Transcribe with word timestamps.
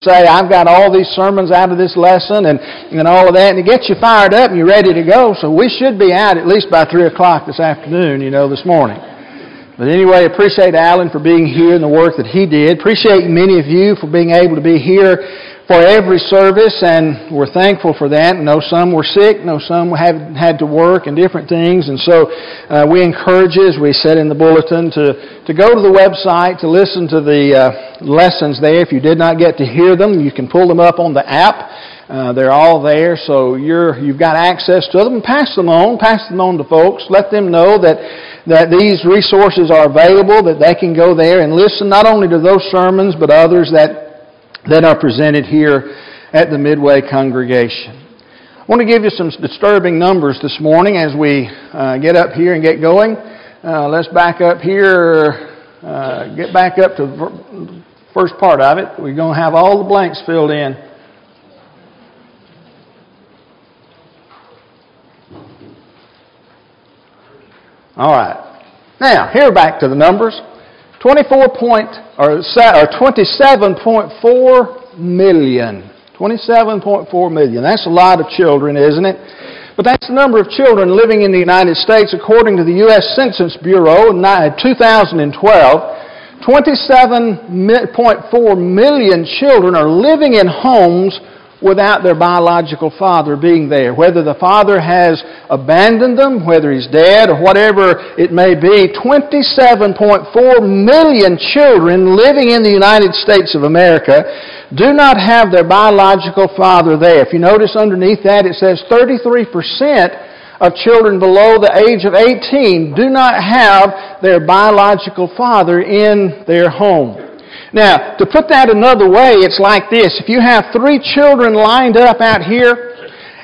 say, 0.00 0.24
I've 0.24 0.48
got 0.48 0.64
all 0.64 0.88
these 0.88 1.12
sermons 1.12 1.52
out 1.52 1.68
of 1.68 1.76
this 1.76 1.92
lesson 1.92 2.48
and, 2.48 2.56
and 2.56 3.04
all 3.04 3.28
of 3.28 3.36
that, 3.36 3.52
and 3.52 3.60
it 3.60 3.68
gets 3.68 3.84
you 3.84 4.00
fired 4.00 4.32
up 4.32 4.48
and 4.48 4.56
you're 4.56 4.64
ready 4.64 4.96
to 4.96 5.04
go. 5.04 5.36
So 5.36 5.52
we 5.52 5.68
should 5.68 6.00
be 6.00 6.08
out 6.08 6.40
at 6.40 6.48
least 6.48 6.72
by 6.72 6.88
3 6.88 7.12
o'clock 7.12 7.44
this 7.44 7.60
afternoon, 7.60 8.24
you 8.24 8.32
know, 8.32 8.48
this 8.48 8.64
morning. 8.64 8.96
But 9.76 9.92
anyway, 9.92 10.24
appreciate 10.24 10.72
Alan 10.72 11.12
for 11.12 11.20
being 11.20 11.44
here 11.44 11.76
and 11.76 11.84
the 11.84 11.92
work 11.92 12.16
that 12.16 12.24
he 12.24 12.48
did. 12.48 12.80
Appreciate 12.80 13.28
many 13.28 13.60
of 13.60 13.68
you 13.68 13.92
for 14.00 14.08
being 14.08 14.32
able 14.32 14.56
to 14.56 14.64
be 14.64 14.80
here 14.80 15.20
for 15.70 15.86
every 15.86 16.18
service, 16.18 16.82
and 16.82 17.30
we're 17.30 17.46
thankful 17.46 17.94
for 17.94 18.10
that. 18.10 18.34
No, 18.34 18.58
some 18.58 18.90
were 18.90 19.06
sick, 19.06 19.46
no, 19.46 19.62
some 19.62 19.94
have 19.94 20.34
had 20.34 20.58
to 20.58 20.66
work 20.66 21.06
and 21.06 21.14
different 21.14 21.46
things, 21.48 21.86
and 21.86 21.94
so 21.94 22.26
uh, 22.66 22.82
we 22.90 23.06
encourage 23.06 23.54
as 23.54 23.78
we 23.78 23.94
said 23.94 24.18
in 24.18 24.26
the 24.26 24.34
bulletin, 24.34 24.90
to, 24.90 25.14
to 25.46 25.54
go 25.54 25.70
to 25.70 25.78
the 25.78 25.94
website 25.94 26.58
to 26.58 26.66
listen 26.66 27.06
to 27.06 27.22
the 27.22 27.54
uh, 27.54 28.02
lessons 28.02 28.58
there. 28.58 28.82
If 28.82 28.90
you 28.90 28.98
did 28.98 29.14
not 29.14 29.38
get 29.38 29.62
to 29.62 29.64
hear 29.64 29.94
them, 29.94 30.18
you 30.18 30.34
can 30.34 30.50
pull 30.50 30.66
them 30.66 30.82
up 30.82 30.98
on 30.98 31.14
the 31.14 31.22
app. 31.22 31.70
Uh, 32.10 32.32
they're 32.32 32.50
all 32.50 32.82
there, 32.82 33.14
so 33.14 33.54
you're, 33.54 33.94
you've 34.02 34.18
got 34.18 34.34
access 34.34 34.90
to 34.90 34.98
them. 35.06 35.22
Pass 35.22 35.54
them 35.54 35.68
on, 35.68 36.02
pass 36.02 36.26
them 36.26 36.40
on 36.40 36.58
to 36.58 36.66
folks. 36.66 37.06
Let 37.06 37.30
them 37.30 37.46
know 37.46 37.78
that, 37.78 38.02
that 38.50 38.74
these 38.74 39.06
resources 39.06 39.70
are 39.70 39.86
available, 39.86 40.42
that 40.50 40.58
they 40.58 40.74
can 40.74 40.98
go 40.98 41.14
there 41.14 41.46
and 41.46 41.54
listen 41.54 41.88
not 41.88 42.10
only 42.10 42.26
to 42.26 42.42
those 42.42 42.66
sermons, 42.74 43.14
but 43.14 43.30
others 43.30 43.70
that 43.70 44.09
that 44.68 44.84
are 44.84 44.98
presented 44.98 45.46
here 45.46 45.96
at 46.32 46.50
the 46.50 46.58
Midway 46.58 47.00
congregation. 47.00 47.96
I 48.58 48.64
want 48.68 48.80
to 48.80 48.86
give 48.86 49.02
you 49.02 49.10
some 49.10 49.30
disturbing 49.40 49.98
numbers 49.98 50.38
this 50.42 50.58
morning 50.60 50.96
as 50.96 51.16
we 51.18 51.48
uh, 51.72 51.98
get 51.98 52.14
up 52.14 52.32
here 52.32 52.54
and 52.54 52.62
get 52.62 52.80
going. 52.80 53.16
Uh, 53.16 53.88
let's 53.88 54.08
back 54.08 54.40
up 54.40 54.58
here, 54.58 55.56
uh, 55.82 56.34
get 56.36 56.52
back 56.52 56.78
up 56.78 56.96
to 56.96 57.06
the 57.06 57.84
first 58.12 58.34
part 58.38 58.60
of 58.60 58.78
it. 58.78 58.88
We're 58.98 59.16
going 59.16 59.34
to 59.34 59.40
have 59.40 59.54
all 59.54 59.82
the 59.82 59.88
blanks 59.88 60.22
filled 60.26 60.50
in. 60.50 60.74
All 67.96 68.12
right. 68.12 68.62
Now, 69.00 69.32
here 69.32 69.52
back 69.52 69.80
to 69.80 69.88
the 69.88 69.94
numbers. 69.94 70.40
24 71.00 71.56
point, 71.56 71.88
or, 72.20 72.36
or 72.38 72.44
27.4 72.44 74.98
million. 74.98 75.88
27.4 76.18 77.32
million. 77.32 77.62
That's 77.62 77.86
a 77.86 77.90
lot 77.90 78.20
of 78.20 78.28
children, 78.28 78.76
isn't 78.76 79.06
it? 79.06 79.16
But 79.76 79.84
that's 79.86 80.08
the 80.08 80.12
number 80.12 80.38
of 80.38 80.50
children 80.52 80.94
living 80.94 81.22
in 81.22 81.32
the 81.32 81.38
United 81.38 81.76
States 81.76 82.12
according 82.12 82.58
to 82.58 82.64
the 82.64 82.74
U.S. 82.84 83.16
Census 83.16 83.56
Bureau 83.64 84.10
in 84.12 84.22
uh, 84.22 84.54
2012. 84.60 85.32
27.4 86.44 88.58
million 88.60 89.24
children 89.40 89.74
are 89.74 89.88
living 89.88 90.34
in 90.34 90.46
homes 90.48 91.18
without 91.62 92.02
their 92.02 92.14
biological 92.14 92.92
father 92.98 93.36
being 93.36 93.68
there. 93.68 93.94
Whether 93.94 94.24
the 94.24 94.36
father 94.40 94.80
has 94.80 95.22
abandoned 95.48 96.18
them, 96.18 96.46
whether 96.46 96.72
he's 96.72 96.88
dead, 96.88 97.28
or 97.28 97.40
whatever 97.40 98.16
it 98.16 98.32
may 98.32 98.54
be, 98.54 98.88
27.4 98.92 100.00
million 100.64 101.38
children 101.38 102.16
living 102.16 102.50
in 102.50 102.62
the 102.62 102.72
United 102.72 103.14
States 103.14 103.54
of 103.54 103.62
America 103.62 104.24
do 104.74 104.92
not 104.92 105.18
have 105.18 105.50
their 105.52 105.66
biological 105.66 106.48
father 106.56 106.96
there. 106.96 107.26
If 107.26 107.32
you 107.32 107.38
notice 107.40 107.76
underneath 107.76 108.22
that, 108.24 108.46
it 108.46 108.54
says 108.54 108.82
33% 108.88 110.30
of 110.60 110.74
children 110.74 111.18
below 111.18 111.56
the 111.58 111.72
age 111.88 112.04
of 112.04 112.14
18 112.14 112.94
do 112.94 113.08
not 113.08 113.42
have 113.42 114.22
their 114.22 114.44
biological 114.44 115.32
father 115.36 115.80
in 115.80 116.44
their 116.46 116.70
home. 116.70 117.29
Now, 117.72 118.16
to 118.18 118.26
put 118.26 118.48
that 118.48 118.68
another 118.68 119.08
way, 119.08 119.38
it's 119.38 119.60
like 119.60 119.90
this. 119.90 120.18
If 120.18 120.28
you 120.28 120.40
have 120.40 120.74
three 120.74 120.98
children 120.98 121.54
lined 121.54 121.96
up 121.96 122.20
out 122.20 122.42
here, 122.42 122.98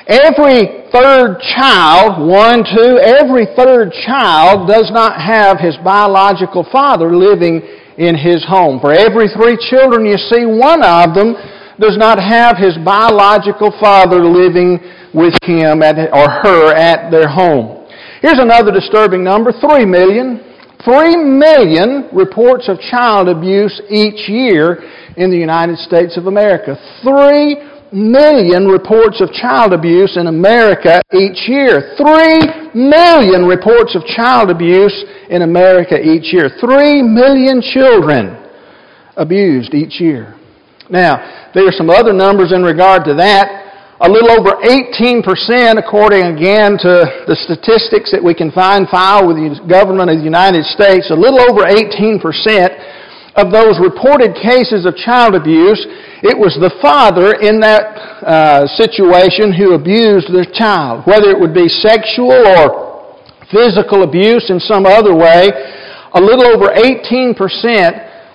every 0.07 0.83
third 0.91 1.39
child, 1.55 2.27
one, 2.27 2.67
two, 2.67 2.99
every 2.99 3.47
third 3.55 3.95
child 4.03 4.67
does 4.67 4.91
not 4.91 5.15
have 5.15 5.59
his 5.59 5.79
biological 5.79 6.67
father 6.71 7.15
living 7.15 7.63
in 7.97 8.15
his 8.19 8.43
home. 8.43 8.79
For 8.79 8.91
every 8.91 9.31
three 9.31 9.55
children 9.71 10.05
you 10.05 10.17
see, 10.17 10.43
one 10.43 10.83
of 10.83 11.15
them 11.15 11.35
does 11.79 11.95
not 11.95 12.19
have 12.19 12.57
his 12.57 12.75
biological 12.83 13.71
father 13.79 14.19
living 14.19 14.79
with 15.13 15.33
him 15.43 15.81
at, 15.81 15.95
or 16.11 16.29
her 16.43 16.73
at 16.75 17.11
their 17.11 17.29
home. 17.29 17.87
Here's 18.21 18.39
another 18.39 18.71
disturbing 18.71 19.23
number, 19.23 19.51
three 19.51 19.85
million. 19.85 20.46
Three 20.83 21.15
million 21.15 22.09
reports 22.13 22.69
of 22.69 22.79
child 22.79 23.29
abuse 23.29 23.81
each 23.89 24.29
year 24.29 24.83
in 25.17 25.31
the 25.31 25.37
United 25.37 25.77
States 25.79 26.17
of 26.17 26.27
America. 26.27 26.77
Three 27.01 27.57
million 27.91 28.67
reports 28.67 29.21
of 29.21 29.31
child 29.31 29.73
abuse 29.73 30.17
in 30.17 30.27
America 30.27 31.01
each 31.13 31.47
year. 31.47 31.95
Three 31.97 32.71
million 32.75 33.45
reports 33.45 33.95
of 33.95 34.05
child 34.05 34.49
abuse 34.49 35.05
in 35.29 35.41
America 35.41 35.97
each 35.97 36.33
year. 36.33 36.49
Three 36.59 37.01
million 37.01 37.61
children 37.61 38.37
abused 39.15 39.73
each 39.73 39.99
year. 39.99 40.35
Now, 40.89 41.49
there 41.53 41.67
are 41.67 41.71
some 41.71 41.89
other 41.89 42.13
numbers 42.13 42.53
in 42.53 42.61
regard 42.61 43.03
to 43.05 43.15
that 43.15 43.66
a 43.99 44.05
little 44.05 44.29
over 44.29 44.61
18%, 44.61 45.25
according 45.81 46.37
again 46.37 46.77
to 46.77 47.25
the 47.25 47.33
statistics 47.33 48.13
that 48.13 48.21
we 48.21 48.37
can 48.37 48.53
find 48.53 48.85
filed 48.93 49.25
with 49.25 49.41
the 49.41 49.57
government 49.65 50.13
of 50.13 50.21
the 50.21 50.23
United 50.23 50.61
States, 50.69 51.09
a 51.09 51.17
little 51.17 51.41
over 51.41 51.65
18% 51.65 52.21
of 53.41 53.49
those 53.49 53.81
reported 53.81 54.37
cases 54.37 54.85
of 54.85 54.93
child 55.01 55.33
abuse, 55.33 55.81
it 56.21 56.37
was 56.37 56.53
the 56.61 56.69
father 56.77 57.41
in 57.41 57.57
that 57.61 57.97
uh, 58.21 58.69
situation 58.77 59.49
who 59.49 59.73
abused 59.73 60.29
their 60.29 60.45
child, 60.45 61.01
whether 61.09 61.33
it 61.33 61.37
would 61.37 61.53
be 61.53 61.65
sexual 61.65 62.37
or 62.37 63.17
physical 63.49 64.05
abuse 64.05 64.53
in 64.53 64.61
some 64.61 64.85
other 64.85 65.17
way. 65.17 65.49
A 66.13 66.21
little 66.21 66.45
over 66.45 66.69
18% 66.69 67.33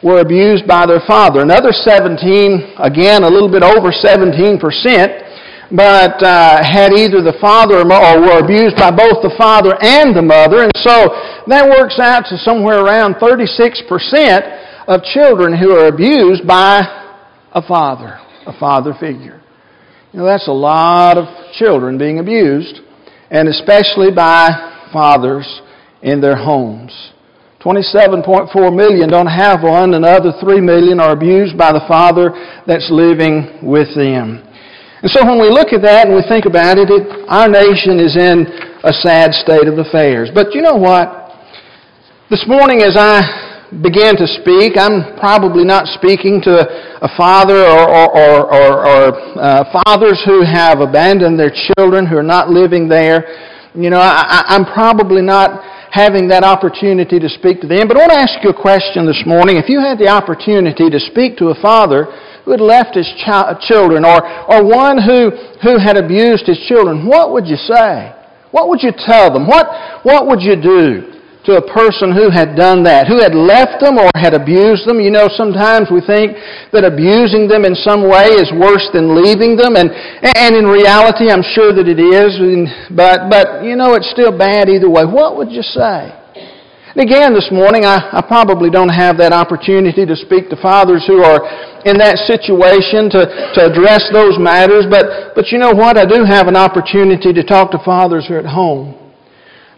were 0.02 0.18
abused 0.18 0.66
by 0.66 0.86
their 0.86 1.02
father. 1.06 1.42
Another 1.42 1.70
17, 1.70 2.82
again, 2.82 3.22
a 3.22 3.30
little 3.30 3.50
bit 3.50 3.62
over 3.62 3.94
17%, 3.94 4.58
but 5.72 6.20
uh, 6.22 6.60
had 6.60 6.92
either 6.92 7.24
the 7.24 7.36
father 7.40 7.80
or, 7.80 7.88
or 7.88 8.20
were 8.20 8.38
abused 8.44 8.76
by 8.76 8.92
both 8.92 9.24
the 9.24 9.32
father 9.38 9.72
and 9.80 10.14
the 10.14 10.20
mother. 10.20 10.68
And 10.68 10.76
so 10.76 11.08
that 11.48 11.64
works 11.64 11.98
out 11.98 12.28
to 12.28 12.36
somewhere 12.36 12.84
around 12.84 13.16
36% 13.16 13.88
of 14.86 15.02
children 15.02 15.56
who 15.56 15.72
are 15.72 15.88
abused 15.88 16.46
by 16.46 16.84
a 17.52 17.62
father, 17.62 18.20
a 18.46 18.52
father 18.58 18.92
figure. 19.00 19.40
You 20.12 20.20
know, 20.20 20.26
that's 20.26 20.48
a 20.48 20.52
lot 20.52 21.16
of 21.16 21.24
children 21.54 21.96
being 21.96 22.18
abused, 22.18 22.80
and 23.30 23.48
especially 23.48 24.12
by 24.14 24.88
fathers 24.92 25.62
in 26.02 26.20
their 26.20 26.36
homes. 26.36 27.12
27.4 27.64 28.76
million 28.76 29.08
don't 29.08 29.26
have 29.26 29.62
one, 29.62 29.94
and 29.94 30.04
other 30.04 30.32
3 30.38 30.60
million 30.60 31.00
are 31.00 31.12
abused 31.12 31.56
by 31.56 31.72
the 31.72 31.80
father 31.88 32.34
that's 32.66 32.90
living 32.90 33.60
with 33.62 33.94
them. 33.96 34.42
And 35.02 35.10
so 35.10 35.26
when 35.26 35.42
we 35.42 35.50
look 35.50 35.74
at 35.74 35.82
that 35.82 36.06
and 36.06 36.14
we 36.14 36.22
think 36.30 36.46
about 36.46 36.78
it, 36.78 36.86
it, 36.86 37.02
our 37.26 37.50
nation 37.50 37.98
is 37.98 38.14
in 38.14 38.46
a 38.86 38.94
sad 39.02 39.34
state 39.34 39.66
of 39.66 39.74
affairs. 39.82 40.30
But 40.30 40.54
you 40.54 40.62
know 40.62 40.78
what? 40.78 41.42
This 42.30 42.46
morning 42.46 42.86
as 42.86 42.94
I 42.94 43.66
began 43.82 44.14
to 44.14 44.30
speak, 44.30 44.78
I'm 44.78 45.18
probably 45.18 45.66
not 45.66 45.90
speaking 45.98 46.38
to 46.46 46.54
a 47.02 47.10
father 47.18 47.66
or, 47.66 47.82
or, 47.82 48.06
or, 48.14 48.70
or 48.86 49.00
uh, 49.42 49.82
fathers 49.82 50.22
who 50.22 50.46
have 50.46 50.78
abandoned 50.78 51.34
their 51.34 51.50
children, 51.50 52.06
who 52.06 52.16
are 52.16 52.22
not 52.22 52.50
living 52.50 52.86
there. 52.86 53.26
You 53.74 53.90
know, 53.90 53.98
I, 53.98 54.46
I'm 54.54 54.64
probably 54.70 55.22
not 55.22 55.66
having 55.90 56.28
that 56.28 56.44
opportunity 56.44 57.18
to 57.18 57.28
speak 57.28 57.60
to 57.62 57.66
them. 57.66 57.88
But 57.88 57.98
I 57.98 58.06
want 58.06 58.12
to 58.12 58.22
ask 58.22 58.38
you 58.44 58.50
a 58.50 58.56
question 58.56 59.04
this 59.04 59.24
morning. 59.26 59.56
If 59.58 59.68
you 59.68 59.80
had 59.80 59.98
the 59.98 60.08
opportunity 60.08 60.88
to 60.88 61.00
speak 61.00 61.36
to 61.38 61.50
a 61.50 61.58
father 61.60 62.06
who 62.44 62.50
had 62.50 62.60
left 62.60 62.94
his 62.94 63.08
children 63.66 64.04
or, 64.04 64.22
or 64.50 64.64
one 64.64 64.98
who, 65.00 65.30
who 65.62 65.78
had 65.78 65.96
abused 65.96 66.46
his 66.46 66.58
children, 66.66 67.06
what 67.06 67.32
would 67.32 67.46
you 67.46 67.56
say? 67.56 68.14
What 68.50 68.68
would 68.68 68.82
you 68.82 68.92
tell 68.92 69.32
them? 69.32 69.46
What, 69.46 69.66
what 70.04 70.26
would 70.26 70.42
you 70.42 70.56
do 70.60 71.08
to 71.44 71.58
a 71.58 71.72
person 71.72 72.14
who 72.14 72.30
had 72.30 72.54
done 72.54 72.84
that, 72.84 73.08
who 73.08 73.18
had 73.18 73.34
left 73.34 73.82
them 73.82 73.98
or 73.98 74.10
had 74.14 74.34
abused 74.34 74.86
them? 74.86 75.00
You 75.00 75.10
know, 75.10 75.26
sometimes 75.32 75.88
we 75.90 76.04
think 76.04 76.36
that 76.70 76.84
abusing 76.84 77.48
them 77.48 77.64
in 77.64 77.74
some 77.74 78.06
way 78.06 78.30
is 78.38 78.52
worse 78.52 78.86
than 78.92 79.16
leaving 79.16 79.56
them, 79.56 79.74
and, 79.74 79.90
and 79.90 80.54
in 80.54 80.66
reality, 80.66 81.30
I'm 81.30 81.42
sure 81.42 81.72
that 81.72 81.88
it 81.88 81.98
is, 81.98 82.38
but, 82.94 83.30
but, 83.30 83.64
you 83.64 83.74
know, 83.74 83.94
it's 83.94 84.10
still 84.10 84.36
bad 84.36 84.68
either 84.68 84.90
way. 84.90 85.04
What 85.04 85.36
would 85.36 85.50
you 85.50 85.62
say? 85.62 86.21
And 86.92 87.08
again, 87.08 87.32
this 87.32 87.48
morning, 87.50 87.88
I, 87.88 88.04
I, 88.12 88.20
probably 88.20 88.68
don't 88.68 88.92
have 88.92 89.16
that 89.16 89.32
opportunity 89.32 90.04
to 90.04 90.14
speak 90.14 90.52
to 90.52 90.60
fathers 90.60 91.00
who 91.08 91.24
are 91.24 91.40
in 91.88 91.96
that 91.96 92.20
situation 92.28 93.08
to, 93.16 93.24
to 93.56 93.60
address 93.64 94.12
those 94.12 94.36
matters, 94.36 94.84
but, 94.92 95.32
but 95.32 95.48
you 95.48 95.56
know 95.56 95.72
what? 95.72 95.96
I 95.96 96.04
do 96.04 96.20
have 96.20 96.52
an 96.52 96.56
opportunity 96.56 97.32
to 97.32 97.42
talk 97.48 97.72
to 97.72 97.80
fathers 97.80 98.28
who 98.28 98.36
are 98.36 98.44
at 98.44 98.52
home. 98.52 98.92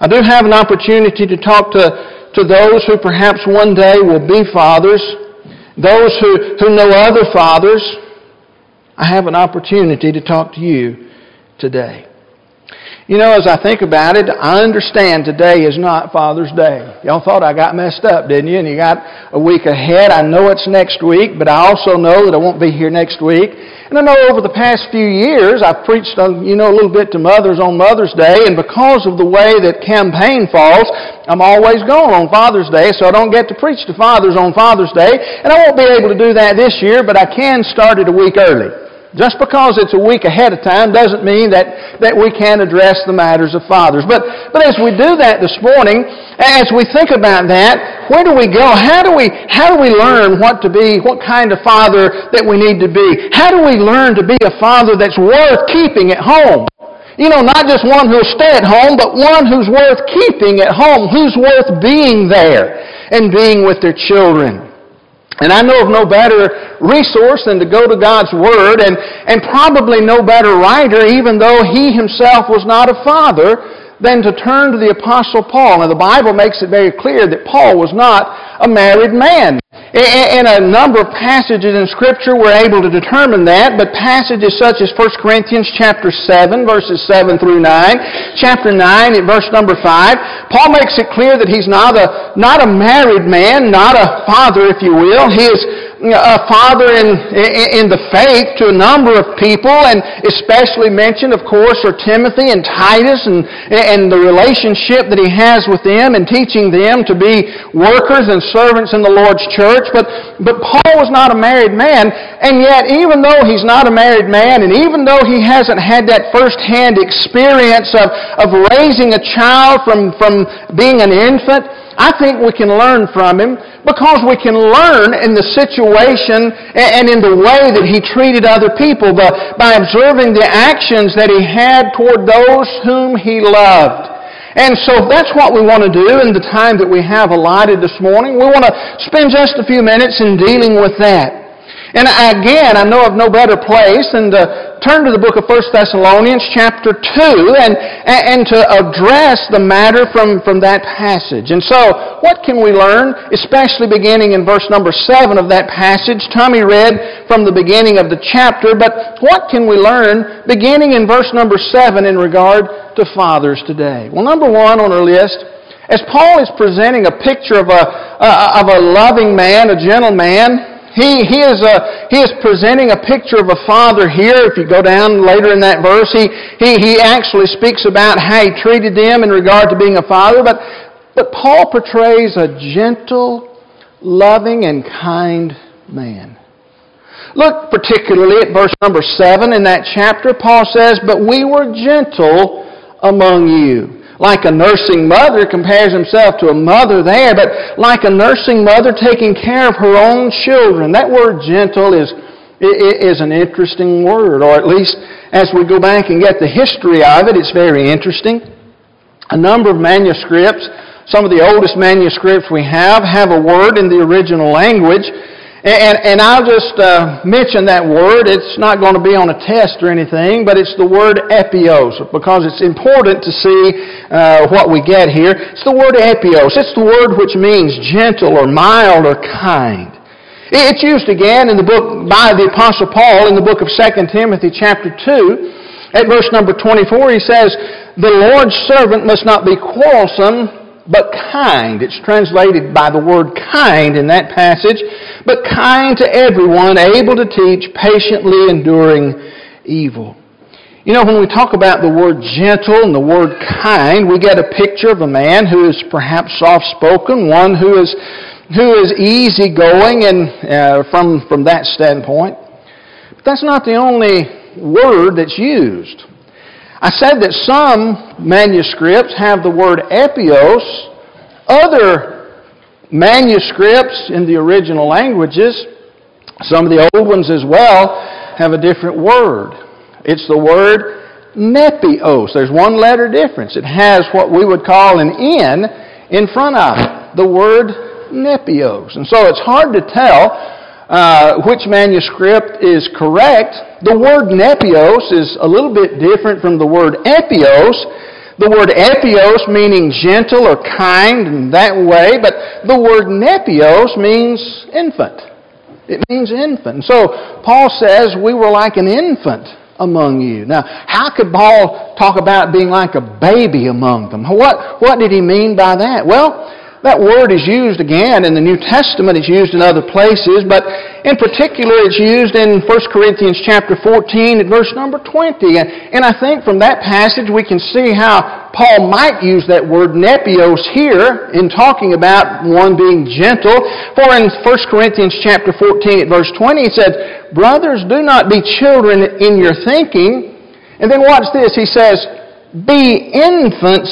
I 0.03 0.11
do 0.11 0.27
have 0.27 0.43
an 0.43 0.53
opportunity 0.53 1.23
to 1.23 1.39
talk 1.39 1.71
to, 1.79 2.35
to 2.35 2.43
those 2.43 2.83
who 2.91 2.99
perhaps 2.99 3.47
one 3.47 3.79
day 3.79 4.03
will 4.03 4.27
be 4.27 4.43
fathers, 4.51 4.99
those 5.79 6.19
who, 6.19 6.59
who 6.59 6.75
know 6.75 6.91
other 6.91 7.31
fathers, 7.31 7.79
I 8.99 9.07
have 9.07 9.31
an 9.31 9.39
opportunity 9.39 10.11
to 10.11 10.21
talk 10.21 10.55
to 10.55 10.61
you 10.61 11.11
today. 11.63 12.11
You 13.05 13.21
know, 13.21 13.37
as 13.37 13.45
I 13.45 13.61
think 13.61 13.85
about 13.85 14.17
it, 14.17 14.33
I 14.33 14.65
understand 14.65 15.29
today 15.29 15.69
is 15.69 15.77
not 15.77 16.09
Father's 16.09 16.49
Day. 16.57 17.05
Y'all 17.05 17.21
thought 17.21 17.45
I 17.45 17.53
got 17.53 17.77
messed 17.77 18.01
up, 18.01 18.33
didn't 18.33 18.49
you? 18.49 18.57
And 18.57 18.65
you 18.65 18.81
got 18.81 19.29
a 19.29 19.37
week 19.37 19.69
ahead. 19.69 20.09
I 20.09 20.25
know 20.25 20.49
it's 20.49 20.65
next 20.65 21.05
week, 21.05 21.37
but 21.37 21.45
I 21.45 21.69
also 21.69 22.01
know 22.01 22.25
that 22.25 22.33
I 22.33 22.41
won't 22.41 22.57
be 22.57 22.73
here 22.73 22.89
next 22.89 23.21
week. 23.21 23.53
And 23.93 24.01
I 24.01 24.01
know 24.01 24.17
over 24.33 24.41
the 24.41 24.57
past 24.57 24.89
few 24.89 25.05
years, 25.05 25.61
I've 25.61 25.85
preached, 25.85 26.17
uh, 26.17 26.41
you 26.41 26.57
know, 26.57 26.73
a 26.73 26.73
little 26.73 26.89
bit 26.89 27.13
to 27.13 27.21
mothers 27.21 27.61
on 27.61 27.77
Mother's 27.77 28.17
Day, 28.17 28.49
and 28.49 28.57
because 28.57 29.05
of 29.05 29.21
the 29.21 29.29
way 29.29 29.53
that 29.61 29.85
campaign 29.85 30.49
falls, 30.49 30.89
I'm 31.29 31.45
always 31.45 31.85
gone 31.85 32.17
on 32.17 32.33
Father's 32.33 32.73
Day, 32.73 32.89
so 32.97 33.05
I 33.05 33.13
don't 33.13 33.29
get 33.29 33.53
to 33.53 33.57
preach 33.61 33.85
to 33.85 33.93
fathers 33.93 34.41
on 34.41 34.57
Father's 34.57 34.97
Day. 34.97 35.13
And 35.45 35.53
I 35.53 35.61
won't 35.61 35.77
be 35.77 35.85
able 35.85 36.09
to 36.09 36.17
do 36.17 36.33
that 36.33 36.57
this 36.57 36.81
year, 36.81 37.05
but 37.05 37.21
I 37.21 37.29
can 37.29 37.61
start 37.69 38.01
it 38.01 38.09
a 38.09 38.17
week 38.17 38.41
early. 38.41 38.84
Just 39.15 39.39
because 39.39 39.79
it's 39.79 39.95
a 39.95 40.03
week 40.03 40.27
ahead 40.27 40.51
of 40.51 40.59
time 40.67 40.91
doesn't 40.91 41.23
mean 41.23 41.55
that, 41.55 42.03
that 42.03 42.11
we 42.11 42.35
can't 42.35 42.59
address 42.59 42.99
the 43.07 43.15
matters 43.15 43.55
of 43.55 43.63
fathers. 43.71 44.03
But, 44.03 44.27
but 44.51 44.67
as 44.67 44.75
we 44.83 44.91
do 44.91 45.15
that 45.23 45.39
this 45.39 45.55
morning, 45.63 46.03
as 46.43 46.67
we 46.75 46.83
think 46.91 47.15
about 47.15 47.47
that, 47.47 48.11
where 48.11 48.27
do 48.27 48.35
we 48.35 48.51
go? 48.51 48.67
How 48.67 49.07
do 49.07 49.15
we, 49.15 49.31
how 49.47 49.71
do 49.71 49.79
we 49.79 49.95
learn 49.95 50.43
what 50.43 50.59
to 50.67 50.69
be, 50.69 50.99
what 50.99 51.23
kind 51.23 51.55
of 51.55 51.63
father 51.63 52.11
that 52.35 52.43
we 52.43 52.59
need 52.59 52.83
to 52.83 52.91
be? 52.91 53.31
How 53.31 53.55
do 53.55 53.63
we 53.63 53.79
learn 53.79 54.19
to 54.19 54.27
be 54.27 54.35
a 54.43 54.51
father 54.59 54.99
that's 54.99 55.15
worth 55.15 55.63
keeping 55.71 56.11
at 56.11 56.19
home? 56.19 56.67
You 57.15 57.31
know, 57.31 57.39
not 57.39 57.71
just 57.71 57.87
one 57.87 58.11
who'll 58.11 58.27
stay 58.35 58.51
at 58.51 58.67
home, 58.67 58.99
but 58.99 59.15
one 59.15 59.47
who's 59.47 59.71
worth 59.71 60.03
keeping 60.11 60.59
at 60.59 60.75
home, 60.75 61.07
who's 61.07 61.39
worth 61.39 61.79
being 61.79 62.27
there 62.27 62.83
and 63.15 63.31
being 63.31 63.63
with 63.63 63.79
their 63.79 63.95
children. 63.95 64.74
And 65.41 65.51
I 65.53 65.63
know 65.63 65.83
of 65.83 65.91
no 65.91 66.07
better 66.07 66.79
resource 66.79 67.43
than 67.47 67.59
to 67.59 67.67
go 67.67 67.87
to 67.91 67.97
God's 67.99 68.31
Word 68.31 68.79
and, 68.79 68.95
and 69.27 69.43
probably 69.43 70.01
no 70.01 70.23
better 70.23 70.55
writer, 70.55 71.07
even 71.07 71.39
though 71.39 71.67
he 71.67 71.91
himself 71.91 72.47
was 72.47 72.63
not 72.67 72.87
a 72.87 73.03
father, 73.03 73.84
than 74.01 74.23
to 74.23 74.35
turn 74.35 74.73
to 74.73 74.79
the 74.79 74.91
Apostle 74.91 75.45
Paul. 75.45 75.79
Now 75.79 75.89
the 75.89 75.99
Bible 75.99 76.33
makes 76.33 76.63
it 76.63 76.71
very 76.71 76.91
clear 76.91 77.27
that 77.27 77.47
Paul 77.47 77.79
was 77.79 77.93
not 77.95 78.31
a 78.63 78.69
married 78.69 79.13
man. 79.15 79.61
In 79.95 80.47
a 80.47 80.59
number 80.59 80.99
of 80.99 81.15
passages 81.15 81.71
in 81.71 81.87
Scripture, 81.87 82.35
we're 82.35 82.67
able 82.67 82.83
to 82.83 82.91
determine 82.91 83.47
that, 83.47 83.79
but 83.79 83.95
passages 83.95 84.59
such 84.59 84.83
as 84.83 84.91
1 84.99 85.23
Corinthians 85.23 85.71
chapter 85.79 86.11
7, 86.11 86.67
verses 86.67 86.99
7 87.07 87.39
through 87.39 87.63
9, 87.63 87.71
chapter 88.35 88.75
9 88.75 88.81
at 89.15 89.23
verse 89.23 89.47
number 89.55 89.79
5, 89.79 90.51
Paul 90.51 90.75
makes 90.75 90.99
it 90.99 91.07
clear 91.15 91.39
that 91.39 91.47
he's 91.47 91.71
not 91.71 91.95
a, 91.95 92.35
not 92.35 92.63
a 92.63 92.67
married 92.67 93.27
man, 93.27 93.71
not 93.71 93.95
a 93.95 94.27
father, 94.27 94.67
if 94.67 94.83
you 94.83 94.95
will. 94.95 95.31
He 95.31 95.47
is 95.47 95.63
a 96.13 96.45
father 96.45 96.93
in, 96.93 97.17
in 97.73 97.87
the 97.89 97.97
faith 98.13 98.59
to 98.61 98.69
a 98.69 98.77
number 98.77 99.17
of 99.17 99.39
people, 99.41 99.73
and 99.73 100.05
especially 100.29 100.93
mentioned, 100.93 101.33
of 101.33 101.41
course, 101.49 101.81
are 101.89 101.97
Timothy 101.97 102.53
and 102.53 102.61
Titus 102.61 103.25
and, 103.25 103.49
and 103.73 104.13
the 104.13 104.21
relationship 104.21 105.09
that 105.09 105.17
he 105.17 105.31
has 105.33 105.65
with 105.65 105.81
them 105.81 106.13
and 106.13 106.29
teaching 106.29 106.69
them 106.69 107.07
to 107.09 107.15
be 107.17 107.49
workers 107.73 108.29
and 108.29 108.45
servants 108.53 108.93
in 108.93 109.01
the 109.01 109.09
Lord's 109.09 109.47
church. 109.57 109.89
But, 109.97 110.05
but 110.45 110.61
Paul 110.61 111.01
was 111.01 111.09
not 111.09 111.33
a 111.33 111.39
married 111.39 111.73
man, 111.73 112.13
and 112.13 112.61
yet 112.61 112.91
even 112.93 113.25
though 113.25 113.47
he's 113.49 113.65
not 113.65 113.89
a 113.89 113.95
married 113.95 114.29
man, 114.29 114.61
and 114.61 114.77
even 114.77 115.09
though 115.09 115.25
he 115.25 115.41
hasn't 115.41 115.81
had 115.81 116.05
that 116.13 116.29
first-hand 116.35 117.01
experience 117.01 117.95
of, 117.97 118.13
of 118.43 118.53
raising 118.77 119.17
a 119.17 119.23
child 119.23 119.81
from, 119.89 120.13
from 120.21 120.45
being 120.77 121.01
an 121.01 121.15
infant, 121.15 121.65
I 121.97 122.11
think 122.19 122.43
we 122.43 122.51
can 122.51 122.69
learn 122.69 123.07
from 123.15 123.39
him 123.39 123.55
because 123.87 124.25
we 124.27 124.35
can 124.35 124.57
learn 124.57 125.15
in 125.15 125.37
the 125.37 125.47
situation 125.55 126.51
and 126.75 127.07
in 127.07 127.23
the 127.23 127.37
way 127.37 127.71
that 127.71 127.87
he 127.87 128.03
treated 128.03 128.43
other 128.43 128.73
people 128.75 129.15
by 129.15 129.79
observing 129.79 130.35
the 130.35 130.47
actions 130.47 131.15
that 131.15 131.31
he 131.31 131.43
had 131.45 131.95
toward 131.95 132.27
those 132.27 132.67
whom 132.83 133.15
he 133.15 133.39
loved. 133.39 134.11
And 134.55 134.79
so 134.87 135.07
that's 135.11 135.35
what 135.35 135.53
we 135.53 135.63
want 135.63 135.83
to 135.83 135.91
do 135.91 136.23
in 136.23 136.31
the 136.31 136.43
time 136.43 136.79
that 136.79 136.87
we 136.87 137.03
have 137.03 137.31
allotted 137.31 137.83
this 137.83 137.99
morning. 137.99 138.39
We 138.39 138.47
want 138.47 138.63
to 138.63 138.73
spend 139.03 139.35
just 139.35 139.59
a 139.59 139.67
few 139.67 139.83
minutes 139.83 140.23
in 140.23 140.39
dealing 140.39 140.79
with 140.79 140.95
that. 141.03 141.44
And 141.95 142.11
again, 142.11 142.75
I 142.75 142.83
know 142.83 143.07
of 143.07 143.15
no 143.15 143.31
better 143.31 143.55
place 143.55 144.11
than 144.11 144.35
to 144.35 144.75
turn 144.83 145.07
to 145.07 145.15
the 145.15 145.23
book 145.23 145.39
of 145.39 145.47
1 145.47 145.71
Thessalonians 145.71 146.43
chapter 146.51 146.91
2 146.91 146.99
and, 147.55 147.79
and 147.79 148.43
to 148.51 148.59
address 148.67 149.47
the 149.55 149.63
matter 149.63 150.11
from, 150.11 150.43
from 150.43 150.59
that 150.59 150.83
passage. 150.83 151.55
And 151.55 151.63
so, 151.63 152.19
what 152.19 152.43
can 152.43 152.59
we 152.59 152.75
learn, 152.75 153.15
especially 153.31 153.87
beginning 153.87 154.35
in 154.35 154.43
verse 154.43 154.67
number 154.75 154.91
7 154.91 155.39
of 155.39 155.47
that 155.55 155.71
passage? 155.71 156.19
Tommy 156.35 156.67
read 156.67 157.31
from 157.31 157.47
the 157.47 157.55
beginning 157.55 158.03
of 158.03 158.11
the 158.11 158.19
chapter, 158.19 158.75
but 158.75 159.23
what 159.23 159.47
can 159.47 159.71
we 159.71 159.79
learn 159.79 160.43
beginning 160.51 160.99
in 160.99 161.07
verse 161.07 161.31
number 161.31 161.63
7 161.63 162.03
in 162.03 162.19
regard 162.19 162.67
to 162.99 163.07
fathers 163.15 163.63
today? 163.71 164.11
Well, 164.11 164.27
number 164.27 164.51
one 164.51 164.83
on 164.83 164.91
our 164.91 165.07
list, 165.07 165.47
as 165.87 166.03
Paul 166.11 166.43
is 166.43 166.51
presenting 166.59 167.07
a 167.07 167.15
picture 167.23 167.63
of 167.63 167.71
a, 167.71 167.87
uh, 168.19 168.59
of 168.59 168.67
a 168.67 168.83
loving 168.83 169.39
man, 169.39 169.71
a 169.71 169.79
gentle 169.79 170.11
man, 170.11 170.74
he, 170.95 171.27
he, 171.27 171.43
is, 171.43 171.59
uh, 171.59 172.07
he 172.09 172.23
is 172.23 172.31
presenting 172.39 172.95
a 172.95 172.97
picture 172.97 173.43
of 173.43 173.51
a 173.51 173.59
father 173.67 174.09
here. 174.09 174.47
If 174.47 174.57
you 174.57 174.63
go 174.63 174.81
down 174.81 175.27
later 175.27 175.51
in 175.51 175.59
that 175.59 175.83
verse, 175.83 176.07
he, 176.15 176.31
he, 176.63 176.79
he 176.79 177.03
actually 177.03 177.51
speaks 177.51 177.83
about 177.83 178.23
how 178.23 178.47
he 178.47 178.55
treated 178.63 178.95
them 178.95 179.27
in 179.27 179.31
regard 179.31 179.71
to 179.71 179.77
being 179.77 179.99
a 179.99 180.07
father. 180.07 180.47
But, 180.47 180.63
but 181.19 181.35
Paul 181.35 181.67
portrays 181.75 182.39
a 182.39 182.47
gentle, 182.75 183.59
loving, 184.03 184.67
and 184.67 184.87
kind 184.87 185.51
man. 185.91 186.39
Look 187.35 187.75
particularly 187.75 188.47
at 188.47 188.55
verse 188.55 188.75
number 188.81 189.03
7 189.03 189.53
in 189.53 189.65
that 189.65 189.91
chapter. 189.99 190.31
Paul 190.31 190.63
says, 190.71 191.03
But 191.05 191.19
we 191.19 191.43
were 191.43 191.75
gentle 191.75 192.71
among 193.03 193.51
you 193.51 194.04
like 194.19 194.45
a 194.45 194.51
nursing 194.51 195.09
mother 195.09 195.47
compares 195.47 195.93
himself 195.93 196.39
to 196.39 196.49
a 196.49 196.55
mother 196.55 197.03
there, 197.03 197.35
but 197.35 197.79
like 197.79 198.05
a 198.05 198.11
nursing 198.11 198.65
mother 198.65 198.95
taking 198.95 199.35
care 199.35 199.69
of 199.69 199.77
her 199.77 199.99
own 199.99 200.31
children. 200.47 200.93
That 200.93 201.11
word 201.11 201.43
gentle 201.43 201.95
is, 201.95 202.15
is 202.63 203.21
an 203.21 203.33
interesting 203.33 204.05
word, 204.05 204.43
or 204.43 204.55
at 204.55 204.67
least 204.67 204.97
as 205.35 205.51
we 205.51 205.67
go 205.67 205.81
back 205.81 206.11
and 206.11 206.23
get 206.23 206.39
the 206.39 206.47
history 206.47 207.03
of 207.03 207.27
it, 207.27 207.35
it's 207.35 207.51
very 207.51 207.91
interesting. 207.91 208.39
A 209.31 209.37
number 209.37 209.71
of 209.71 209.83
manuscripts, 209.83 210.63
some 211.11 211.25
of 211.25 211.31
the 211.35 211.43
oldest 211.43 211.77
manuscripts 211.77 212.47
we 212.55 212.63
have, 212.63 213.03
have 213.03 213.35
a 213.35 213.41
word 213.41 213.79
in 213.79 213.91
the 213.91 213.99
original 213.99 214.53
language 214.55 215.11
and, 215.65 215.97
and 216.05 216.21
I'll 216.21 216.45
just 216.45 216.77
uh, 216.77 217.25
mention 217.25 217.65
that 217.73 217.81
word. 217.81 218.29
It's 218.29 218.61
not 218.61 218.85
going 218.85 218.93
to 218.93 219.01
be 219.01 219.17
on 219.17 219.33
a 219.33 219.39
test 219.49 219.81
or 219.81 219.89
anything, 219.89 220.45
but 220.45 220.61
it's 220.61 220.77
the 220.77 220.85
word 220.85 221.25
epios 221.33 221.97
because 222.13 222.45
it's 222.45 222.61
important 222.61 223.25
to 223.25 223.33
see 223.33 223.73
uh, 224.13 224.45
what 224.53 224.69
we 224.69 224.85
get 224.85 225.09
here. 225.09 225.33
It's 225.33 225.65
the 225.65 225.73
word 225.73 225.97
epios. 225.97 226.53
It's 226.61 226.77
the 226.77 226.85
word 226.85 227.17
which 227.17 227.33
means 227.33 227.73
gentle 227.97 228.37
or 228.37 228.45
mild 228.45 229.09
or 229.09 229.17
kind. 229.17 229.89
It's 230.53 230.85
used 230.85 231.09
again 231.09 231.49
in 231.49 231.57
the 231.57 231.65
book 231.65 232.13
by 232.13 232.37
the 232.37 232.53
Apostle 232.53 232.93
Paul 232.93 233.33
in 233.33 233.35
the 233.35 233.41
book 233.41 233.65
of 233.65 233.73
2 233.73 234.05
Timothy 234.13 234.53
chapter 234.53 234.93
2. 234.93 235.97
At 235.97 236.13
verse 236.13 236.29
number 236.29 236.53
24, 236.53 237.09
he 237.09 237.25
says, 237.25 237.57
The 237.97 238.13
Lord's 238.13 238.53
servant 238.69 239.09
must 239.09 239.25
not 239.25 239.49
be 239.49 239.57
quarrelsome, 239.57 240.64
but 240.91 241.13
kind. 241.33 241.81
It's 241.83 241.99
translated 242.05 242.75
by 242.75 242.91
the 242.91 243.01
word 243.01 243.33
kind 243.53 243.97
in 243.97 244.07
that 244.09 244.35
passage, 244.35 244.81
but 245.25 245.45
kind 245.45 245.97
to 245.97 246.07
everyone, 246.13 246.77
able 246.77 247.17
to 247.17 247.25
teach, 247.25 247.73
patiently 247.73 248.53
enduring 248.53 249.17
evil. 249.65 250.17
You 250.85 250.93
know, 250.93 251.05
when 251.05 251.19
we 251.19 251.27
talk 251.27 251.55
about 251.55 251.81
the 251.81 251.89
word 251.89 252.21
gentle 252.37 252.85
and 252.85 252.95
the 252.95 253.01
word 253.01 253.41
kind, 253.41 254.05
we 254.05 254.19
get 254.19 254.37
a 254.39 254.45
picture 254.53 254.93
of 254.93 255.01
a 255.01 255.09
man 255.09 255.47
who 255.47 255.69
is 255.69 255.83
perhaps 255.91 256.37
soft 256.39 256.69
spoken, 256.77 257.29
one 257.29 257.57
who 257.57 257.81
is, 257.81 257.89
who 258.53 258.77
is 258.85 258.93
easygoing 259.01 260.05
and, 260.05 260.29
uh, 260.45 260.85
from, 260.91 261.25
from 261.27 261.45
that 261.45 261.65
standpoint. 261.65 262.37
But 263.17 263.25
that's 263.25 263.43
not 263.43 263.65
the 263.65 263.81
only 263.81 264.29
word 264.61 265.17
that's 265.17 265.39
used. 265.39 266.05
I 266.85 266.93
said 267.01 267.17
that 267.25 267.33
some 267.49 267.97
manuscripts 268.21 269.17
have 269.17 269.41
the 269.41 269.49
word 269.49 269.89
epios. 269.89 270.61
Other 271.49 272.45
manuscripts 272.93 274.13
in 274.13 274.29
the 274.29 274.37
original 274.37 274.85
languages, 274.85 275.65
some 276.45 276.69
of 276.69 276.71
the 276.71 276.85
old 276.93 277.09
ones 277.09 277.33
as 277.33 277.41
well, 277.41 278.05
have 278.37 278.53
a 278.53 278.61
different 278.61 279.01
word. 279.01 279.57
It's 280.05 280.29
the 280.29 280.37
word 280.37 281.09
nepios. 281.33 282.37
There's 282.37 282.53
one 282.53 282.77
letter 282.77 283.09
difference. 283.09 283.57
It 283.57 283.65
has 283.65 284.05
what 284.13 284.29
we 284.29 284.45
would 284.45 284.61
call 284.61 285.01
an 285.01 285.17
N 285.17 285.65
in 286.13 286.29
front 286.37 286.53
of 286.53 286.77
it. 286.77 287.17
The 287.17 287.25
word 287.25 288.13
nepios. 288.13 288.93
And 288.93 289.09
so 289.09 289.25
it's 289.25 289.41
hard 289.41 289.73
to 289.73 289.81
tell 289.81 290.37
uh, 290.89 291.41
which 291.49 291.65
manuscript 291.67 292.61
is 292.61 292.89
correct. 292.97 293.57
The 293.83 293.97
word 293.97 294.29
nepios 294.29 295.13
is 295.13 295.37
a 295.41 295.49
little 295.49 295.73
bit 295.73 295.97
different 295.97 296.41
from 296.41 296.59
the 296.59 296.67
word 296.67 297.01
epios. 297.09 297.77
The 298.37 298.51
word 298.51 298.75
epios 298.75 299.47
meaning 299.47 299.95
gentle 299.95 300.51
or 300.51 300.59
kind 300.59 301.27
in 301.27 301.51
that 301.53 301.73
way, 301.73 302.19
but 302.21 302.67
the 302.67 302.77
word 302.77 303.07
nepios 303.07 303.97
means 303.97 304.43
infant. 304.75 305.23
It 305.87 306.03
means 306.09 306.33
infant. 306.33 306.85
So 306.85 307.41
Paul 307.45 307.71
says 307.79 308.17
we 308.17 308.35
were 308.35 308.51
like 308.51 308.77
an 308.77 308.89
infant 308.89 309.47
among 309.79 310.21
you. 310.21 310.45
Now, 310.47 310.63
how 310.87 311.15
could 311.15 311.33
Paul 311.33 311.95
talk 311.99 312.21
about 312.21 312.53
being 312.53 312.69
like 312.69 312.95
a 312.95 313.01
baby 313.01 313.67
among 313.69 314.11
them? 314.11 314.25
What, 314.25 314.81
what 314.81 314.99
did 314.99 315.11
he 315.11 315.21
mean 315.21 315.57
by 315.57 315.77
that? 315.77 316.07
Well, 316.07 316.51
that 316.85 317.01
word 317.01 317.33
is 317.33 317.49
used 317.49 317.81
again 317.81 318.29
in 318.29 318.37
the 318.37 318.45
New 318.45 318.61
Testament. 318.61 319.17
It's 319.17 319.25
used 319.25 319.57
in 319.57 319.65
other 319.65 319.81
places, 319.81 320.45
but 320.45 320.69
in 321.01 321.17
particular, 321.17 321.81
it's 321.81 321.97
used 321.97 322.37
in 322.37 322.61
1 322.61 322.93
Corinthians 322.93 323.41
chapter 323.41 323.73
14 323.81 324.45
at 324.45 324.49
verse 324.53 324.69
number 324.77 325.01
20. 325.01 325.57
And 325.57 326.05
I 326.05 326.13
think 326.21 326.45
from 326.45 326.61
that 326.61 326.85
passage 326.85 327.33
we 327.33 327.41
can 327.41 327.57
see 327.57 327.97
how 327.97 328.53
Paul 328.53 328.93
might 328.93 329.25
use 329.25 329.49
that 329.49 329.65
word 329.65 329.97
nepios 329.97 330.61
here 330.77 331.33
in 331.33 331.49
talking 331.49 331.97
about 331.97 332.45
one 332.45 332.77
being 332.77 333.09
gentle. 333.09 333.65
For 333.97 334.05
in 334.13 334.29
1 334.29 334.45
Corinthians 334.69 335.17
chapter 335.25 335.57
14 335.57 336.05
at 336.05 336.09
verse 336.13 336.29
20, 336.37 336.69
he 336.69 336.73
said, 336.77 337.33
Brothers, 337.33 337.81
do 337.89 338.05
not 338.05 338.29
be 338.29 338.45
children 338.45 339.25
in 339.25 339.41
your 339.41 339.57
thinking. 339.65 340.37
And 340.85 340.93
then 340.93 341.01
watch 341.01 341.33
this. 341.33 341.57
He 341.57 341.65
says, 341.65 341.97
Be 342.53 343.09
infants 343.09 343.89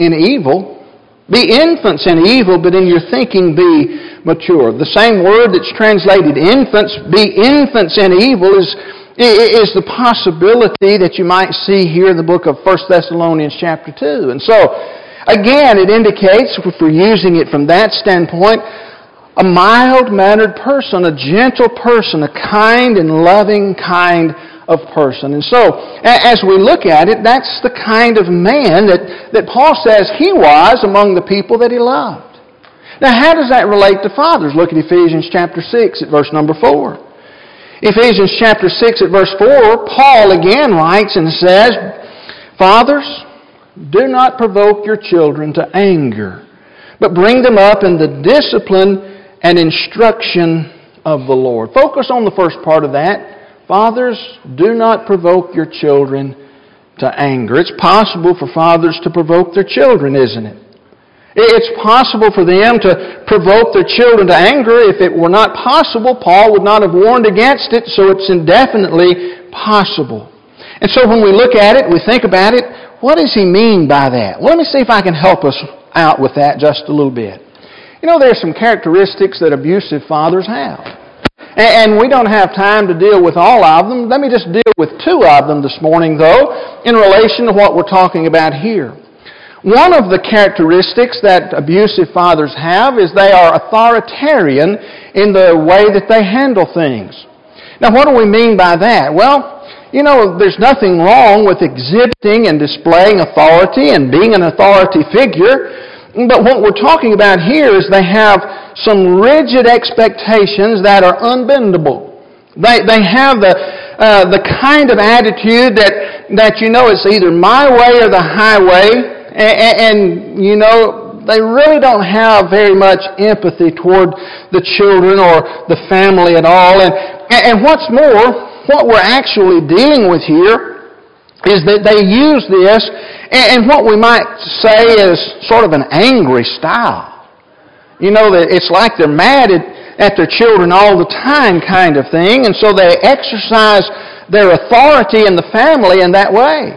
in 0.00 0.16
evil 0.16 0.81
be 1.30 1.54
infants 1.54 2.06
in 2.10 2.26
evil, 2.26 2.58
but 2.58 2.74
in 2.74 2.86
your 2.86 3.02
thinking 3.10 3.54
be 3.54 4.18
mature. 4.26 4.74
The 4.74 4.90
same 4.90 5.22
word 5.22 5.54
that's 5.54 5.70
translated 5.78 6.34
infants, 6.34 6.98
be 7.14 7.30
infants 7.38 7.98
in 7.98 8.10
evil, 8.18 8.58
is, 8.58 8.74
is 9.18 9.70
the 9.74 9.86
possibility 9.86 10.98
that 10.98 11.14
you 11.18 11.24
might 11.24 11.54
see 11.54 11.86
here 11.86 12.10
in 12.10 12.16
the 12.16 12.26
book 12.26 12.46
of 12.46 12.58
1 12.66 12.90
Thessalonians 12.90 13.54
chapter 13.58 13.94
2. 13.94 14.34
And 14.34 14.42
so, 14.42 14.74
again, 15.30 15.78
it 15.78 15.90
indicates, 15.90 16.58
if 16.58 16.74
we're 16.82 16.90
using 16.90 17.38
it 17.38 17.46
from 17.48 17.66
that 17.70 17.94
standpoint, 17.94 18.60
a 19.38 19.44
mild-mannered 19.46 20.60
person, 20.60 21.06
a 21.06 21.14
gentle 21.14 21.70
person, 21.70 22.22
a 22.22 22.32
kind 22.34 22.98
and 22.98 23.08
loving 23.24 23.74
kind 23.74 24.34
of 24.68 24.78
person. 24.94 25.34
And 25.34 25.42
so, 25.42 25.78
as 26.04 26.42
we 26.46 26.58
look 26.58 26.86
at 26.86 27.08
it, 27.08 27.24
that's 27.24 27.60
the 27.62 27.74
kind 27.74 28.18
of 28.18 28.30
man 28.30 28.86
that, 28.86 29.30
that 29.32 29.50
Paul 29.50 29.74
says 29.82 30.10
he 30.18 30.32
was 30.32 30.82
among 30.84 31.14
the 31.14 31.26
people 31.26 31.58
that 31.58 31.70
he 31.70 31.78
loved. 31.78 32.38
Now, 33.00 33.10
how 33.10 33.34
does 33.34 33.50
that 33.50 33.66
relate 33.66 33.98
to 34.06 34.10
fathers? 34.14 34.54
Look 34.54 34.70
at 34.70 34.78
Ephesians 34.78 35.26
chapter 35.26 35.58
6 35.58 36.06
at 36.06 36.10
verse 36.10 36.30
number 36.30 36.54
4. 36.54 37.02
Ephesians 37.82 38.30
chapter 38.38 38.70
6 38.70 39.02
at 39.02 39.10
verse 39.10 39.34
4, 39.42 39.90
Paul 39.90 40.30
again 40.38 40.70
writes 40.70 41.18
and 41.18 41.26
says, 41.34 41.74
Fathers, 42.56 43.06
do 43.90 44.06
not 44.06 44.38
provoke 44.38 44.86
your 44.86 44.96
children 44.96 45.52
to 45.54 45.66
anger, 45.74 46.46
but 47.00 47.14
bring 47.14 47.42
them 47.42 47.58
up 47.58 47.82
in 47.82 47.98
the 47.98 48.22
discipline 48.22 49.02
and 49.42 49.58
instruction 49.58 50.70
of 51.04 51.26
the 51.26 51.34
Lord. 51.34 51.70
Focus 51.74 52.06
on 52.08 52.24
the 52.24 52.30
first 52.36 52.58
part 52.62 52.84
of 52.84 52.92
that. 52.92 53.41
Fathers, 53.72 54.20
do 54.52 54.76
not 54.76 55.08
provoke 55.08 55.56
your 55.56 55.64
children 55.64 56.36
to 57.00 57.08
anger. 57.08 57.56
It's 57.56 57.72
possible 57.80 58.36
for 58.36 58.44
fathers 58.52 59.00
to 59.00 59.08
provoke 59.08 59.56
their 59.56 59.64
children, 59.64 60.12
isn't 60.12 60.44
it? 60.44 60.60
It's 61.32 61.72
possible 61.80 62.28
for 62.36 62.44
them 62.44 62.76
to 62.84 63.24
provoke 63.24 63.72
their 63.72 63.88
children 63.88 64.28
to 64.28 64.36
anger. 64.36 64.76
If 64.76 65.00
it 65.00 65.08
were 65.08 65.32
not 65.32 65.56
possible, 65.56 66.20
Paul 66.20 66.52
would 66.52 66.60
not 66.60 66.84
have 66.84 66.92
warned 66.92 67.24
against 67.24 67.72
it, 67.72 67.88
so 67.96 68.12
it's 68.12 68.28
indefinitely 68.28 69.48
possible. 69.48 70.28
And 70.84 70.92
so 70.92 71.08
when 71.08 71.24
we 71.24 71.32
look 71.32 71.56
at 71.56 71.80
it, 71.80 71.88
we 71.88 71.96
think 72.04 72.28
about 72.28 72.52
it, 72.52 72.68
what 73.00 73.16
does 73.16 73.32
he 73.32 73.48
mean 73.48 73.88
by 73.88 74.12
that? 74.12 74.36
Well, 74.36 74.52
let 74.52 74.60
me 74.60 74.68
see 74.68 74.84
if 74.84 74.92
I 74.92 75.00
can 75.00 75.16
help 75.16 75.48
us 75.48 75.56
out 75.96 76.20
with 76.20 76.36
that 76.36 76.60
just 76.60 76.84
a 76.88 76.92
little 76.92 77.08
bit. 77.08 77.40
You 78.04 78.12
know, 78.12 78.20
there 78.20 78.28
are 78.28 78.36
some 78.36 78.52
characteristics 78.52 79.40
that 79.40 79.56
abusive 79.56 80.04
fathers 80.04 80.44
have. 80.44 81.01
And 81.56 82.00
we 82.00 82.08
don't 82.08 82.30
have 82.32 82.56
time 82.56 82.88
to 82.88 82.96
deal 82.96 83.22
with 83.22 83.36
all 83.36 83.64
of 83.64 83.88
them. 83.88 84.08
Let 84.08 84.20
me 84.20 84.30
just 84.30 84.48
deal 84.48 84.72
with 84.78 84.88
two 85.04 85.20
of 85.20 85.48
them 85.48 85.60
this 85.60 85.76
morning, 85.82 86.16
though, 86.16 86.80
in 86.84 86.96
relation 86.96 87.44
to 87.46 87.52
what 87.52 87.76
we're 87.76 87.88
talking 87.88 88.26
about 88.26 88.54
here. 88.54 88.96
One 89.62 89.94
of 89.94 90.10
the 90.10 90.18
characteristics 90.18 91.20
that 91.22 91.54
abusive 91.54 92.10
fathers 92.10 92.50
have 92.56 92.98
is 92.98 93.14
they 93.14 93.30
are 93.30 93.54
authoritarian 93.54 94.80
in 95.14 95.30
the 95.36 95.54
way 95.54 95.86
that 95.92 96.08
they 96.08 96.24
handle 96.24 96.66
things. 96.72 97.14
Now, 97.78 97.92
what 97.92 98.08
do 98.08 98.16
we 98.16 98.24
mean 98.24 98.56
by 98.56 98.74
that? 98.80 99.12
Well, 99.12 99.62
you 99.92 100.02
know, 100.02 100.34
there's 100.40 100.58
nothing 100.58 100.98
wrong 100.98 101.44
with 101.44 101.60
exhibiting 101.60 102.48
and 102.48 102.56
displaying 102.56 103.20
authority 103.20 103.92
and 103.92 104.08
being 104.10 104.32
an 104.32 104.48
authority 104.48 105.04
figure. 105.12 105.68
But 106.12 106.44
what 106.44 106.60
we're 106.60 106.76
talking 106.76 107.14
about 107.16 107.40
here 107.40 107.72
is 107.72 107.88
they 107.88 108.04
have 108.04 108.44
some 108.84 109.16
rigid 109.16 109.64
expectations 109.64 110.84
that 110.84 111.00
are 111.00 111.16
unbendable. 111.16 112.12
They, 112.52 112.84
they 112.84 113.00
have 113.00 113.40
the, 113.40 113.56
uh, 113.96 114.28
the 114.28 114.44
kind 114.60 114.92
of 114.92 115.00
attitude 115.00 115.72
that, 115.80 116.28
that 116.36 116.60
you 116.60 116.68
know 116.68 116.92
it's 116.92 117.08
either 117.08 117.32
my 117.32 117.64
way 117.64 118.04
or 118.04 118.12
the 118.12 118.20
highway, 118.20 118.92
and, 119.32 119.72
and 119.80 119.98
you 120.36 120.60
know, 120.60 121.16
they 121.24 121.40
really 121.40 121.80
don't 121.80 122.04
have 122.04 122.52
very 122.52 122.76
much 122.76 123.00
empathy 123.16 123.72
toward 123.72 124.12
the 124.52 124.60
children 124.76 125.16
or 125.16 125.64
the 125.72 125.80
family 125.88 126.36
at 126.36 126.44
all. 126.44 126.76
And, 126.76 126.92
and 127.32 127.64
what's 127.64 127.88
more, 127.88 128.52
what 128.68 128.84
we're 128.84 129.00
actually 129.00 129.64
dealing 129.64 130.12
with 130.12 130.20
here 130.28 130.71
is 131.46 131.64
that 131.66 131.82
they 131.82 132.04
use 132.06 132.46
this 132.50 132.86
and 133.32 133.66
what 133.66 133.88
we 133.88 133.96
might 133.96 134.28
say 134.60 134.92
is 134.92 135.16
sort 135.48 135.64
of 135.64 135.72
an 135.72 135.88
angry 135.90 136.44
style. 136.44 137.24
You 137.98 138.10
know, 138.12 138.28
that 138.28 138.52
it's 138.52 138.68
like 138.68 138.92
they're 139.00 139.08
mad 139.08 139.48
at, 139.48 139.64
at 139.96 140.12
their 140.20 140.28
children 140.28 140.68
all 140.68 140.98
the 141.00 141.08
time 141.08 141.64
kind 141.64 141.96
of 141.96 142.04
thing, 142.12 142.44
and 142.44 142.52
so 142.52 142.76
they 142.76 143.00
exercise 143.00 143.88
their 144.28 144.52
authority 144.52 145.24
in 145.24 145.32
the 145.32 145.48
family 145.48 146.04
in 146.04 146.12
that 146.12 146.28
way. 146.28 146.76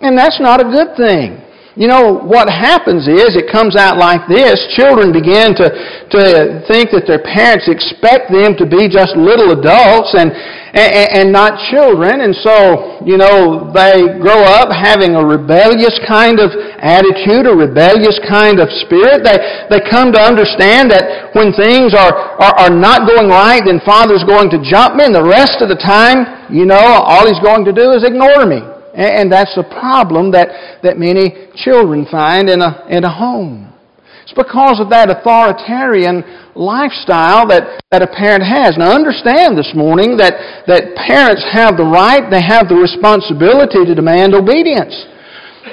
And 0.00 0.16
that's 0.16 0.40
not 0.40 0.64
a 0.64 0.64
good 0.64 0.96
thing. 0.96 1.42
You 1.72 1.88
know, 1.88 2.20
what 2.20 2.52
happens 2.52 3.08
is 3.08 3.32
it 3.32 3.48
comes 3.48 3.80
out 3.80 3.96
like 3.96 4.28
this. 4.28 4.60
Children 4.76 5.08
begin 5.08 5.56
to, 5.56 5.66
to 6.12 6.20
think 6.68 6.92
that 6.92 7.08
their 7.08 7.24
parents 7.24 7.64
expect 7.64 8.28
them 8.28 8.52
to 8.60 8.68
be 8.68 8.92
just 8.92 9.16
little 9.16 9.56
adults 9.56 10.12
and, 10.12 10.36
and, 10.76 11.08
and 11.16 11.26
not 11.32 11.56
children. 11.72 12.20
And 12.20 12.36
so, 12.44 13.00
you 13.08 13.16
know, 13.16 13.72
they 13.72 14.04
grow 14.20 14.44
up 14.44 14.68
having 14.68 15.16
a 15.16 15.24
rebellious 15.24 15.96
kind 16.04 16.44
of 16.44 16.52
attitude, 16.76 17.48
a 17.48 17.56
rebellious 17.56 18.20
kind 18.28 18.60
of 18.60 18.68
spirit. 18.84 19.24
They, 19.24 19.40
they 19.72 19.80
come 19.88 20.12
to 20.12 20.20
understand 20.20 20.92
that 20.92 21.32
when 21.32 21.56
things 21.56 21.96
are, 21.96 22.36
are, 22.36 22.68
are 22.68 22.74
not 22.74 23.08
going 23.08 23.32
right, 23.32 23.64
then 23.64 23.80
Father's 23.80 24.28
going 24.28 24.52
to 24.52 24.60
jump 24.60 25.00
me, 25.00 25.08
and 25.08 25.16
the 25.16 25.24
rest 25.24 25.64
of 25.64 25.72
the 25.72 25.80
time, 25.80 26.52
you 26.52 26.68
know, 26.68 27.00
all 27.00 27.24
He's 27.24 27.40
going 27.40 27.64
to 27.64 27.72
do 27.72 27.96
is 27.96 28.04
ignore 28.04 28.44
me. 28.44 28.60
And 28.94 29.32
that's 29.32 29.56
a 29.56 29.64
problem 29.64 30.32
that, 30.32 30.80
that 30.82 30.98
many 30.98 31.48
children 31.56 32.06
find 32.10 32.48
in 32.48 32.60
a, 32.60 32.84
in 32.88 33.04
a 33.04 33.12
home. 33.12 33.72
It's 34.22 34.36
because 34.36 34.78
of 34.78 34.92
that 34.92 35.10
authoritarian 35.10 36.22
lifestyle 36.54 37.48
that, 37.48 37.80
that 37.90 38.04
a 38.04 38.10
parent 38.10 38.44
has. 38.44 38.76
Now 38.76 38.94
understand 38.94 39.56
this 39.56 39.72
morning 39.74 40.20
that, 40.20 40.64
that 40.68 40.94
parents 40.94 41.42
have 41.50 41.80
the 41.80 41.88
right, 41.88 42.22
they 42.28 42.44
have 42.44 42.68
the 42.68 42.76
responsibility 42.76 43.82
to 43.82 43.94
demand 43.96 44.36
obedience. 44.36 44.94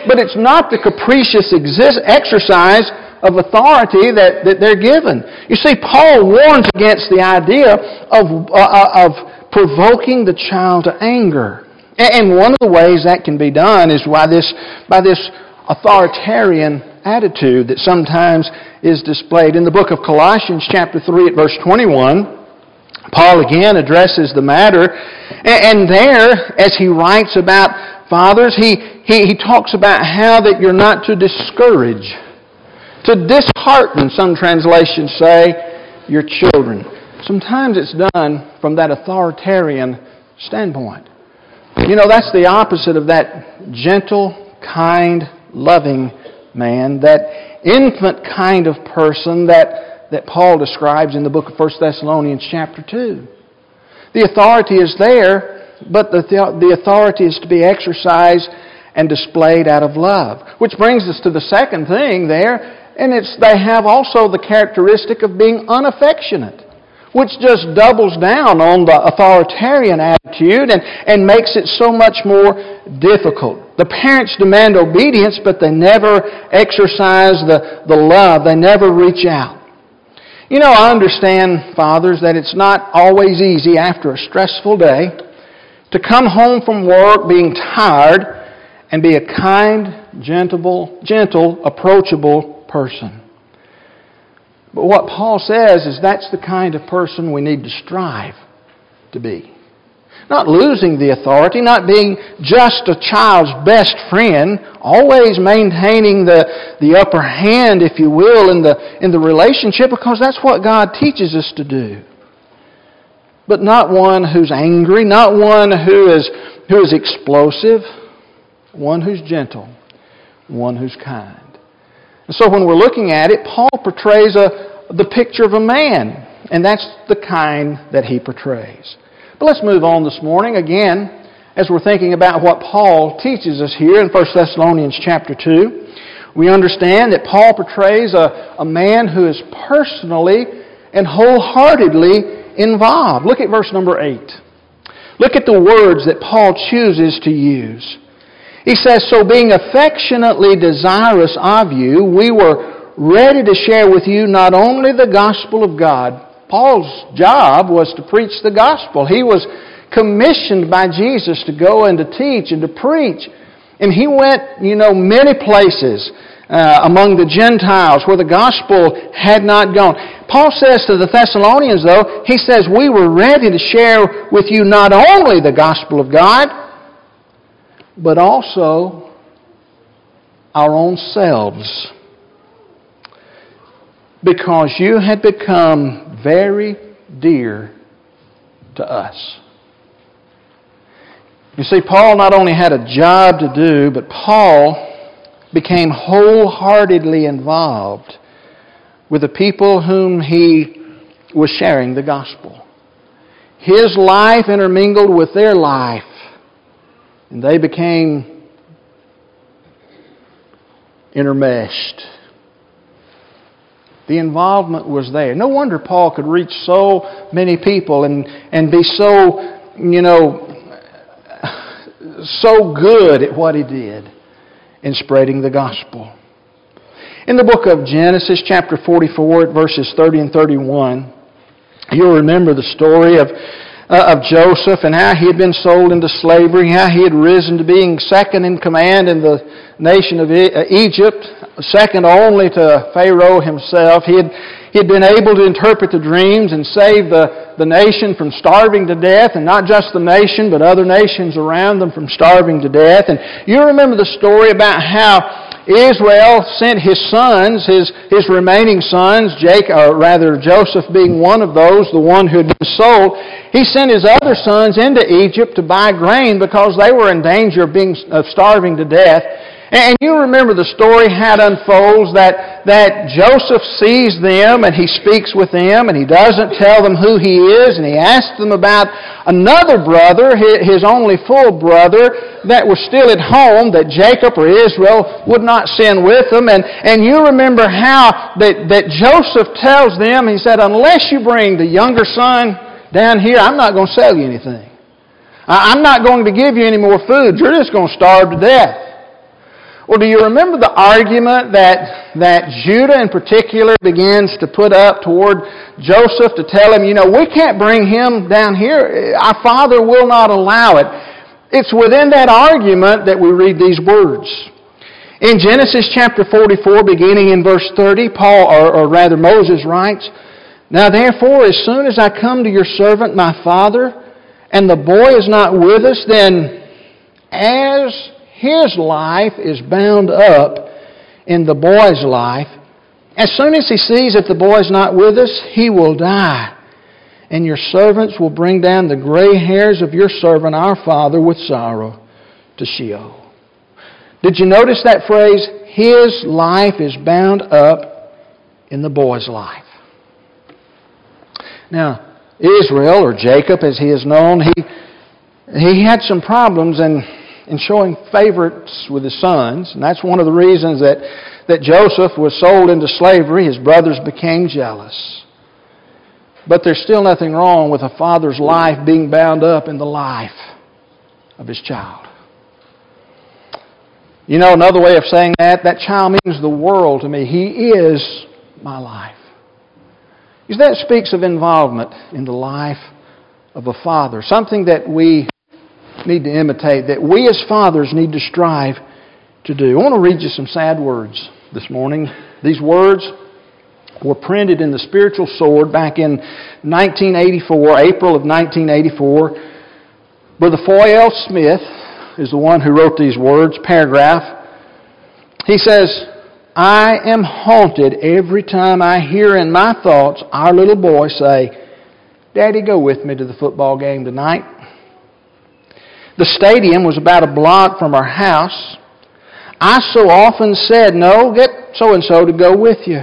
But 0.08 0.18
it's 0.18 0.40
not 0.40 0.72
the 0.72 0.80
capricious 0.80 1.52
exist, 1.52 2.00
exercise 2.08 2.88
of 3.22 3.36
authority 3.36 4.16
that, 4.16 4.48
that 4.48 4.58
they're 4.64 4.80
given. 4.80 5.22
You 5.52 5.60
see, 5.60 5.76
Paul 5.76 6.32
warns 6.32 6.66
against 6.72 7.12
the 7.12 7.20
idea 7.20 7.76
of, 8.10 8.48
uh, 8.48 9.06
of 9.06 9.12
provoking 9.52 10.24
the 10.24 10.34
child 10.34 10.88
to 10.88 10.96
anger. 11.04 11.69
And 12.00 12.32
one 12.32 12.56
of 12.56 12.60
the 12.64 12.72
ways 12.72 13.04
that 13.04 13.28
can 13.28 13.38
be 13.38 13.52
done 13.52 13.92
is 13.92 14.08
by 14.08 14.24
this, 14.24 14.48
by 14.88 15.04
this 15.04 15.20
authoritarian 15.68 16.80
attitude 17.04 17.68
that 17.68 17.78
sometimes 17.84 18.48
is 18.80 19.04
displayed. 19.04 19.60
In 19.60 19.68
the 19.68 19.76
book 19.76 19.92
of 19.92 20.00
Colossians, 20.00 20.64
chapter 20.72 21.04
3, 21.04 21.28
at 21.28 21.36
verse 21.36 21.52
21, 21.60 22.40
Paul 23.12 23.44
again 23.44 23.76
addresses 23.76 24.32
the 24.32 24.42
matter. 24.42 24.96
And 25.44 25.92
there, 25.92 26.56
as 26.56 26.72
he 26.80 26.88
writes 26.88 27.36
about 27.36 28.08
fathers, 28.08 28.56
he, 28.56 28.80
he, 29.04 29.28
he 29.28 29.36
talks 29.36 29.76
about 29.76 30.00
how 30.00 30.40
that 30.40 30.64
you're 30.64 30.72
not 30.72 31.04
to 31.12 31.20
discourage, 31.20 32.16
to 33.12 33.28
dishearten, 33.28 34.08
some 34.16 34.40
translations 34.40 35.12
say, 35.20 35.52
your 36.08 36.24
children. 36.24 36.88
Sometimes 37.28 37.76
it's 37.76 37.92
done 38.16 38.56
from 38.64 38.78
that 38.78 38.90
authoritarian 38.90 40.00
standpoint. 40.40 41.09
You 41.90 41.96
know, 41.96 42.06
that's 42.08 42.32
the 42.32 42.46
opposite 42.46 42.96
of 42.96 43.08
that 43.08 43.66
gentle, 43.74 44.54
kind, 44.62 45.24
loving 45.52 46.14
man, 46.54 47.02
that 47.02 47.66
infant 47.66 48.22
kind 48.22 48.68
of 48.68 48.78
person 48.94 49.48
that, 49.48 50.06
that 50.12 50.28
Paul 50.28 50.60
describes 50.60 51.16
in 51.16 51.24
the 51.24 51.32
book 51.32 51.50
of 51.50 51.58
1 51.58 51.82
Thessalonians 51.82 52.46
chapter 52.52 52.86
2. 52.86 53.26
The 54.14 54.22
authority 54.22 54.76
is 54.76 54.94
there, 55.00 55.66
but 55.90 56.12
the, 56.12 56.22
the 56.30 56.78
authority 56.80 57.26
is 57.26 57.40
to 57.42 57.50
be 57.50 57.64
exercised 57.64 58.54
and 58.94 59.10
displayed 59.10 59.68
out 59.68 59.82
of 59.82 59.98
love. 59.98 60.46
Which 60.60 60.78
brings 60.78 61.10
us 61.10 61.20
to 61.24 61.32
the 61.32 61.42
second 61.42 61.88
thing 61.88 62.28
there, 62.28 62.94
and 63.02 63.12
it's 63.12 63.36
they 63.42 63.58
have 63.58 63.88
also 63.90 64.30
the 64.30 64.38
characteristic 64.38 65.24
of 65.24 65.40
being 65.40 65.66
unaffectionate. 65.68 66.69
Which 67.14 67.30
just 67.42 67.74
doubles 67.74 68.18
down 68.22 68.62
on 68.62 68.86
the 68.86 68.94
authoritarian 68.94 70.00
attitude 70.00 70.70
and, 70.70 70.82
and 70.82 71.26
makes 71.26 71.56
it 71.56 71.66
so 71.66 71.92
much 71.92 72.22
more 72.26 72.54
difficult. 73.02 73.78
The 73.78 73.86
parents 73.86 74.36
demand 74.38 74.78
obedience, 74.78 75.40
but 75.44 75.60
they 75.60 75.72
never 75.72 76.22
exercise 76.52 77.42
the, 77.50 77.84
the 77.88 77.96
love. 77.96 78.46
They 78.46 78.56
never 78.56 78.94
reach 78.94 79.26
out. 79.26 79.58
You 80.50 80.60
know, 80.60 80.72
I 80.72 80.92
understand, 80.92 81.76
fathers, 81.76 82.22
that 82.22 82.36
it's 82.36 82.56
not 82.56 82.90
always 82.94 83.42
easy 83.42 83.78
after 83.78 84.14
a 84.14 84.18
stressful 84.18 84.78
day 84.78 85.18
to 85.92 86.00
come 86.00 86.26
home 86.26 86.62
from 86.66 86.86
work 86.86 87.30
being 87.30 87.54
tired 87.54 88.38
and 88.92 89.02
be 89.02 89.16
a 89.16 89.26
kind, 89.26 90.22
gentle, 90.22 91.00
gentle, 91.04 91.64
approachable 91.66 92.66
person. 92.68 93.19
But 94.74 94.86
what 94.86 95.08
Paul 95.08 95.40
says 95.40 95.86
is 95.86 96.00
that's 96.02 96.30
the 96.32 96.38
kind 96.38 96.76
of 96.76 96.88
person 96.88 97.34
we 97.34 97.42
need 97.42 97.64
to 97.64 97.70
strive 97.70 98.36
to 99.14 99.20
be. 99.20 99.56
Not 100.30 100.48
losing 100.48 101.00
the 101.00 101.10
authority, 101.10 101.60
not 101.60 101.88
being 101.88 102.16
just 102.40 102.86
a 102.86 102.94
child's 103.02 103.50
best 103.66 103.96
friend, 104.12 104.60
always 104.80 105.40
maintaining 105.40 106.26
the, 106.26 106.78
the 106.80 107.00
upper 107.00 107.22
hand, 107.22 107.82
if 107.82 107.98
you 107.98 108.12
will, 108.12 108.52
in 108.52 108.62
the, 108.62 108.78
in 109.02 109.12
the 109.12 109.18
relationship, 109.18 109.90
because 109.90 110.20
that's 110.22 110.38
what 110.44 110.62
God 110.62 110.94
teaches 111.00 111.34
us 111.34 111.52
to 111.58 111.64
do. 111.64 112.04
But 113.48 113.62
not 113.62 113.90
one 113.90 114.24
who's 114.24 114.52
angry, 114.52 115.04
not 115.04 115.34
one 115.34 115.72
who 115.72 116.14
is, 116.14 116.30
who 116.70 116.84
is 116.84 116.94
explosive, 116.94 117.82
one 118.72 119.02
who's 119.02 119.24
gentle, 119.26 119.74
one 120.48 120.76
who's 120.76 120.96
kind. 121.04 121.49
And 122.30 122.36
so 122.36 122.48
when 122.48 122.68
we're 122.68 122.78
looking 122.78 123.10
at 123.10 123.32
it, 123.32 123.42
Paul 123.42 123.74
portrays 123.84 124.38
a, 124.38 124.86
the 124.94 125.10
picture 125.10 125.42
of 125.42 125.54
a 125.54 125.60
man, 125.60 126.30
and 126.54 126.64
that's 126.64 126.86
the 127.10 127.18
kind 127.18 127.82
that 127.92 128.06
he 128.06 128.20
portrays. 128.20 128.98
But 129.40 129.48
let's 129.48 129.66
move 129.66 129.84
on 129.84 130.04
this 130.04 130.20
morning 130.22 130.58
again 130.62 131.26
as 131.58 131.74
we're 131.74 131.82
thinking 131.82 132.14
about 132.14 132.44
what 132.44 132.62
Paul 132.62 133.18
teaches 133.18 133.60
us 133.66 133.74
here 133.74 133.98
in 133.98 134.14
1 134.14 134.26
Thessalonians 134.36 134.94
chapter 135.02 135.34
2. 135.34 136.38
We 136.38 136.54
understand 136.54 137.14
that 137.18 137.26
Paul 137.26 137.58
portrays 137.58 138.14
a, 138.14 138.62
a 138.62 138.66
man 138.66 139.08
who 139.08 139.26
is 139.26 139.42
personally 139.66 140.46
and 140.94 141.10
wholeheartedly 141.10 142.62
involved. 142.62 143.26
Look 143.26 143.40
at 143.40 143.50
verse 143.50 143.74
number 143.74 144.00
8. 144.00 144.22
Look 145.18 145.34
at 145.34 145.50
the 145.50 145.58
words 145.58 146.06
that 146.06 146.22
Paul 146.22 146.54
chooses 146.70 147.20
to 147.24 147.32
use. 147.32 147.98
He 148.70 148.78
says, 148.78 149.10
So 149.10 149.26
being 149.26 149.50
affectionately 149.50 150.54
desirous 150.54 151.34
of 151.42 151.74
you, 151.74 152.06
we 152.06 152.30
were 152.30 152.94
ready 153.02 153.42
to 153.42 153.58
share 153.58 153.90
with 153.90 154.06
you 154.06 154.30
not 154.30 154.54
only 154.54 154.94
the 154.94 155.10
gospel 155.10 155.66
of 155.66 155.74
God. 155.74 156.22
Paul's 156.54 157.18
job 157.18 157.74
was 157.74 157.90
to 157.98 158.06
preach 158.06 158.46
the 158.46 158.54
gospel. 158.54 159.10
He 159.10 159.26
was 159.26 159.42
commissioned 159.90 160.70
by 160.70 160.86
Jesus 160.86 161.42
to 161.50 161.54
go 161.58 161.90
and 161.90 161.98
to 161.98 162.06
teach 162.14 162.54
and 162.54 162.62
to 162.62 162.70
preach. 162.70 163.26
And 163.82 163.90
he 163.90 164.06
went, 164.06 164.62
you 164.62 164.78
know, 164.78 164.94
many 164.94 165.34
places 165.34 166.14
uh, 166.46 166.86
among 166.86 167.18
the 167.18 167.26
Gentiles 167.26 168.06
where 168.06 168.22
the 168.22 168.28
gospel 168.28 168.94
had 169.18 169.42
not 169.42 169.74
gone. 169.74 169.98
Paul 170.30 170.54
says 170.54 170.86
to 170.86 171.02
the 171.02 171.10
Thessalonians, 171.10 171.82
though, 171.82 172.22
he 172.30 172.38
says, 172.38 172.70
We 172.70 172.86
were 172.94 173.10
ready 173.10 173.50
to 173.50 173.58
share 173.58 174.30
with 174.30 174.46
you 174.54 174.62
not 174.62 174.94
only 174.94 175.42
the 175.42 175.58
gospel 175.58 175.98
of 175.98 176.14
God, 176.14 176.69
but 178.02 178.18
also 178.18 179.14
our 180.54 180.74
own 180.74 180.96
selves. 180.98 181.88
Because 184.24 184.76
you 184.80 185.00
had 185.00 185.22
become 185.22 186.20
very 186.24 186.76
dear 187.20 187.76
to 188.76 188.84
us. 188.84 189.40
You 191.58 191.64
see, 191.64 191.82
Paul 191.82 192.16
not 192.18 192.34
only 192.34 192.54
had 192.54 192.72
a 192.72 192.86
job 192.86 193.40
to 193.40 193.52
do, 193.54 193.92
but 193.92 194.10
Paul 194.10 194.86
became 195.54 195.90
wholeheartedly 195.90 197.26
involved 197.26 198.14
with 199.10 199.22
the 199.22 199.30
people 199.30 199.82
whom 199.82 200.22
he 200.22 200.76
was 201.34 201.50
sharing 201.50 201.96
the 201.96 202.04
gospel. 202.04 202.66
His 203.58 203.96
life 203.98 204.46
intermingled 204.48 205.14
with 205.14 205.34
their 205.34 205.56
life 205.56 206.04
and 207.30 207.44
they 207.44 207.58
became 207.58 208.44
intermeshed. 211.16 212.02
The 214.08 214.18
involvement 214.18 214.88
was 214.88 215.12
there. 215.14 215.36
No 215.36 215.48
wonder 215.48 215.78
Paul 215.78 216.16
could 216.16 216.26
reach 216.26 216.50
so 216.64 217.28
many 217.32 217.58
people 217.58 218.06
and, 218.06 218.26
and 218.52 218.72
be 218.72 218.82
so, 218.82 219.60
you 219.78 220.02
know, 220.02 220.48
so 222.24 222.74
good 222.74 223.22
at 223.22 223.38
what 223.38 223.54
he 223.54 223.64
did 223.64 224.12
in 224.82 224.94
spreading 224.96 225.42
the 225.42 225.50
gospel. 225.52 226.16
In 227.28 227.38
the 227.38 227.44
book 227.44 227.68
of 227.68 227.86
Genesis, 227.86 228.42
chapter 228.48 228.78
44, 228.84 229.54
verses 229.54 229.94
30 229.96 230.20
and 230.20 230.32
31, 230.32 231.14
you'll 231.92 232.16
remember 232.16 232.56
the 232.56 232.64
story 232.64 233.20
of 233.20 233.28
of 233.90 234.22
Joseph 234.22 234.86
and 234.86 234.94
how 234.94 235.18
he 235.18 235.26
had 235.26 235.38
been 235.38 235.54
sold 235.54 235.92
into 235.92 236.08
slavery, 236.22 236.70
how 236.70 236.90
he 236.94 237.02
had 237.02 237.14
risen 237.14 237.58
to 237.58 237.66
being 237.66 237.98
second 237.98 238.46
in 238.46 238.62
command 238.62 239.10
in 239.10 239.22
the 239.22 239.42
nation 239.82 240.22
of 240.22 240.30
uh, 240.30 240.62
Egypt, 240.70 241.26
second 241.58 242.06
only 242.06 242.50
to 242.54 242.92
Pharaoh 242.94 243.42
himself. 243.42 244.06
He 244.06 244.14
had, 244.14 244.30
he 244.70 244.78
had 244.78 244.88
been 244.88 245.02
able 245.02 245.34
to 245.34 245.42
interpret 245.42 245.90
the 245.90 245.98
dreams 245.98 246.54
and 246.54 246.62
save 246.62 247.10
the, 247.10 247.58
the 247.58 247.66
nation 247.66 248.14
from 248.14 248.30
starving 248.30 248.86
to 248.86 248.96
death, 248.96 249.32
and 249.34 249.44
not 249.44 249.66
just 249.66 249.90
the 249.94 250.00
nation, 250.00 250.54
but 250.54 250.62
other 250.62 250.86
nations 250.86 251.34
around 251.34 251.80
them 251.80 251.90
from 251.90 252.06
starving 252.08 252.62
to 252.62 252.70
death. 252.70 253.10
And 253.10 253.18
you 253.50 253.58
remember 253.58 253.98
the 253.98 254.06
story 254.06 254.54
about 254.54 254.86
how 254.86 255.49
Israel 255.70 256.42
sent 256.58 256.82
his 256.82 256.98
sons, 257.14 257.62
his, 257.70 257.94
his 258.10 258.26
remaining 258.28 258.82
sons, 258.82 259.38
Jacob, 259.38 259.78
or 259.78 259.94
uh, 259.94 260.00
rather 260.02 260.34
Joseph 260.42 260.86
being 260.92 261.22
one 261.22 261.46
of 261.46 261.54
those, 261.54 261.86
the 261.94 262.02
one 262.02 262.26
who 262.26 262.42
had 262.42 262.50
been 262.50 262.70
sold, 262.74 263.14
he 263.54 263.64
sent 263.64 263.94
his 263.94 264.02
other 264.02 264.34
sons 264.34 264.82
into 264.82 265.06
Egypt 265.06 265.54
to 265.56 265.62
buy 265.62 265.92
grain 265.92 266.40
because 266.42 266.74
they 266.74 266.92
were 266.92 267.12
in 267.14 267.22
danger 267.22 267.70
of 267.70 267.74
being 267.74 267.94
of 268.10 268.26
starving 268.34 268.78
to 268.78 268.86
death. 268.86 269.22
And 269.70 269.94
you 270.02 270.26
remember 270.26 270.58
the 270.58 270.66
story 270.66 271.06
how 271.14 271.38
it 271.38 271.46
unfolds 271.46 272.10
that, 272.18 272.66
that 272.66 273.06
Joseph 273.14 273.62
sees 273.78 274.18
them 274.18 274.66
and 274.66 274.74
he 274.74 274.90
speaks 274.90 275.38
with 275.38 275.54
them 275.54 275.94
and 275.94 275.96
he 275.98 276.10
doesn't 276.10 276.58
tell 276.58 276.82
them 276.82 276.98
who 276.98 277.22
he 277.22 277.38
is 277.38 277.78
and 277.78 277.86
he 277.86 277.94
asks 277.94 278.34
them 278.42 278.50
about 278.50 278.90
another 279.30 279.78
brother, 279.78 280.34
his 280.34 280.82
only 280.82 281.22
full 281.30 281.54
brother, 281.54 282.42
that 282.50 282.66
was 282.66 282.82
still 282.90 283.14
at 283.14 283.22
home 283.22 283.70
that 283.78 283.94
Jacob 283.94 284.42
or 284.42 284.50
Israel 284.50 285.06
would 285.30 285.46
not 285.46 285.70
send 285.78 286.02
with 286.02 286.26
them. 286.34 286.50
And, 286.50 286.66
and 286.66 287.06
you 287.06 287.22
remember 287.30 287.70
how 287.70 288.34
that, 288.42 288.66
that 288.74 288.90
Joseph 288.90 289.54
tells 289.62 289.94
them, 290.02 290.26
he 290.26 290.42
said, 290.42 290.58
unless 290.58 291.14
you 291.14 291.22
bring 291.22 291.62
the 291.62 291.70
younger 291.70 292.10
son 292.10 292.58
down 292.90 293.22
here, 293.22 293.38
I'm 293.38 293.54
not 293.54 293.78
going 293.78 293.86
to 293.86 293.94
sell 293.94 294.18
you 294.18 294.26
anything. 294.26 294.66
I'm 295.46 295.86
not 295.86 296.02
going 296.02 296.26
to 296.26 296.34
give 296.34 296.58
you 296.58 296.66
any 296.66 296.78
more 296.78 296.98
food. 297.06 297.38
You're 297.38 297.54
just 297.54 297.70
going 297.70 297.86
to 297.86 297.94
starve 297.94 298.34
to 298.34 298.40
death. 298.42 298.89
Well, 299.90 299.98
do 299.98 300.06
you 300.06 300.22
remember 300.22 300.62
the 300.62 300.70
argument 300.70 301.50
that, 301.58 302.14
that 302.22 302.54
Judah 302.62 303.02
in 303.02 303.10
particular 303.10 303.74
begins 303.82 304.30
to 304.38 304.46
put 304.46 304.70
up 304.70 305.02
toward 305.02 305.42
Joseph 305.82 306.38
to 306.38 306.46
tell 306.46 306.78
him, 306.78 306.86
you 306.86 306.94
know, 306.94 307.10
we 307.10 307.26
can't 307.26 307.58
bring 307.58 307.90
him 307.90 308.30
down 308.30 308.54
here. 308.54 309.18
Our 309.18 309.42
father 309.42 309.82
will 309.82 310.06
not 310.06 310.30
allow 310.30 310.78
it. 310.78 310.86
It's 311.50 311.74
within 311.74 312.14
that 312.14 312.30
argument 312.30 313.10
that 313.10 313.18
we 313.18 313.34
read 313.34 313.58
these 313.58 313.82
words. 313.82 314.30
In 315.26 315.42
Genesis 315.42 315.90
chapter 315.90 316.22
44, 316.22 316.86
beginning 316.86 317.34
in 317.34 317.42
verse 317.42 317.66
30, 317.74 318.14
Paul, 318.14 318.46
or, 318.46 318.70
or 318.70 318.86
rather 318.86 319.18
Moses 319.18 319.66
writes, 319.66 320.06
Now 320.70 320.94
therefore, 320.94 321.50
as 321.50 321.58
soon 321.66 321.90
as 321.90 321.98
I 321.98 322.14
come 322.14 322.46
to 322.46 322.50
your 322.54 322.70
servant, 322.78 323.18
my 323.18 323.34
father, 323.42 323.98
and 324.54 324.70
the 324.70 324.78
boy 324.78 325.18
is 325.18 325.26
not 325.26 325.58
with 325.58 325.82
us, 325.82 326.06
then 326.06 326.62
as 327.34 327.90
his 328.40 328.78
life 328.78 329.34
is 329.38 329.60
bound 329.62 330.10
up 330.10 330.70
in 331.28 331.46
the 331.46 331.54
boy's 331.54 332.06
life. 332.06 332.48
As 333.18 333.36
soon 333.36 333.54
as 333.54 333.68
he 333.68 333.76
sees 333.76 334.14
that 334.14 334.28
the 334.30 334.36
boy's 334.36 334.72
not 334.72 334.96
with 334.96 335.18
us, 335.18 335.42
he 335.52 335.70
will 335.70 335.94
die. 335.94 336.56
And 337.30 337.46
your 337.46 337.58
servants 337.58 338.16
will 338.18 338.30
bring 338.30 338.62
down 338.62 338.88
the 338.88 338.96
gray 338.96 339.38
hairs 339.38 339.82
of 339.82 339.94
your 339.94 340.08
servant, 340.08 340.56
our 340.56 340.78
father, 340.86 341.20
with 341.20 341.36
sorrow 341.36 342.00
to 342.58 342.66
Sheol. 342.66 343.30
Did 344.24 344.40
you 344.40 344.46
notice 344.46 344.82
that 344.86 345.06
phrase? 345.06 345.46
His 345.68 346.24
life 346.26 346.80
is 346.80 346.96
bound 346.96 347.42
up 347.42 348.14
in 348.72 348.82
the 348.82 348.90
boy's 348.90 349.28
life. 349.28 349.66
Now, 351.70 352.16
Israel, 352.40 353.04
or 353.04 353.14
Jacob 353.14 353.64
as 353.64 353.78
he 353.78 353.90
is 353.90 354.06
known, 354.06 354.40
he, 354.40 354.64
he 355.60 355.84
had 355.84 356.00
some 356.04 356.22
problems 356.22 356.80
and 356.80 357.04
in 357.50 357.58
showing 357.58 357.98
favorites 358.12 358.88
with 358.90 359.04
his 359.04 359.20
sons. 359.20 359.72
And 359.74 359.84
that's 359.84 360.04
one 360.04 360.20
of 360.20 360.26
the 360.26 360.32
reasons 360.32 360.80
that, 360.82 360.98
that 361.48 361.62
Joseph 361.62 362.18
was 362.18 362.40
sold 362.40 362.70
into 362.70 362.88
slavery. 362.88 363.46
His 363.46 363.58
brothers 363.58 364.00
became 364.06 364.48
jealous. 364.48 365.24
But 366.48 366.62
there's 366.64 366.82
still 366.84 367.04
nothing 367.04 367.34
wrong 367.34 367.70
with 367.70 367.82
a 367.82 367.96
father's 367.98 368.40
life 368.40 368.86
being 368.86 369.10
bound 369.10 369.44
up 369.44 369.68
in 369.68 369.78
the 369.78 369.86
life 369.86 370.32
of 371.38 371.48
his 371.48 371.62
child. 371.62 372.08
You 374.28 374.38
know, 374.38 374.54
another 374.54 374.82
way 374.82 374.96
of 374.96 375.04
saying 375.06 375.34
that, 375.40 375.64
that 375.64 375.80
child 375.80 376.18
means 376.24 376.40
the 376.42 376.50
world 376.50 377.02
to 377.02 377.10
me. 377.10 377.26
He 377.26 377.70
is 377.70 378.26
my 378.62 378.78
life. 378.78 379.16
Because 380.48 380.60
that 380.60 380.76
speaks 380.86 381.14
of 381.14 381.24
involvement 381.24 381.94
in 382.14 382.26
the 382.26 382.32
life 382.32 382.78
of 383.56 383.68
a 383.68 383.74
father, 383.84 384.22
something 384.24 384.66
that 384.66 384.88
we 384.88 385.28
need 386.06 386.24
to 386.24 386.32
imitate, 386.32 386.88
that 386.88 387.02
we 387.02 387.28
as 387.28 387.44
fathers 387.48 387.90
need 387.94 388.12
to 388.12 388.20
strive 388.20 388.76
to 389.46 389.54
do. 389.54 389.80
I 389.80 389.84
want 389.84 389.96
to 389.96 390.02
read 390.02 390.22
you 390.22 390.30
some 390.30 390.48
sad 390.48 390.80
words 390.80 391.30
this 391.54 391.70
morning. 391.70 392.08
These 392.44 392.62
words 392.62 393.08
were 394.04 394.16
printed 394.16 394.62
in 394.62 394.72
the 394.72 394.80
Spiritual 394.80 395.28
Sword 395.38 395.72
back 395.72 395.98
in 395.98 396.18
1984, 396.62 397.80
April 397.80 398.16
of 398.16 398.24
1984. 398.24 399.30
Brother 400.40 400.58
Foy 400.66 400.96
L. 400.96 401.12
Smith 401.28 401.62
is 402.18 402.32
the 402.32 402.38
one 402.38 402.62
who 402.62 402.72
wrote 402.72 402.98
these 402.98 403.18
words, 403.18 403.58
paragraph. 403.64 404.46
He 405.46 405.58
says, 405.58 406.06
I 406.56 406.98
am 407.06 407.24
haunted 407.24 407.96
every 408.04 408.44
time 408.44 408.82
I 408.82 409.00
hear 409.00 409.38
in 409.38 409.52
my 409.52 409.74
thoughts 409.82 410.24
our 410.32 410.54
little 410.54 410.76
boy 410.76 411.08
say, 411.08 411.68
Daddy, 412.36 412.62
go 412.62 412.80
with 412.80 413.06
me 413.06 413.16
to 413.16 413.26
the 413.26 413.34
football 413.34 413.78
game 413.78 414.06
tonight. 414.06 414.44
The 416.20 416.26
stadium 416.26 416.84
was 416.84 416.98
about 416.98 417.24
a 417.24 417.32
block 417.32 417.80
from 417.80 417.96
our 417.96 418.04
house. 418.04 418.76
I 419.62 419.80
so 419.96 420.10
often 420.10 420.54
said, 420.54 420.94
No, 420.94 421.34
get 421.34 421.50
so 421.76 421.94
and 421.94 422.04
so 422.04 422.26
to 422.26 422.34
go 422.34 422.58
with 422.58 422.80
you. 422.86 423.00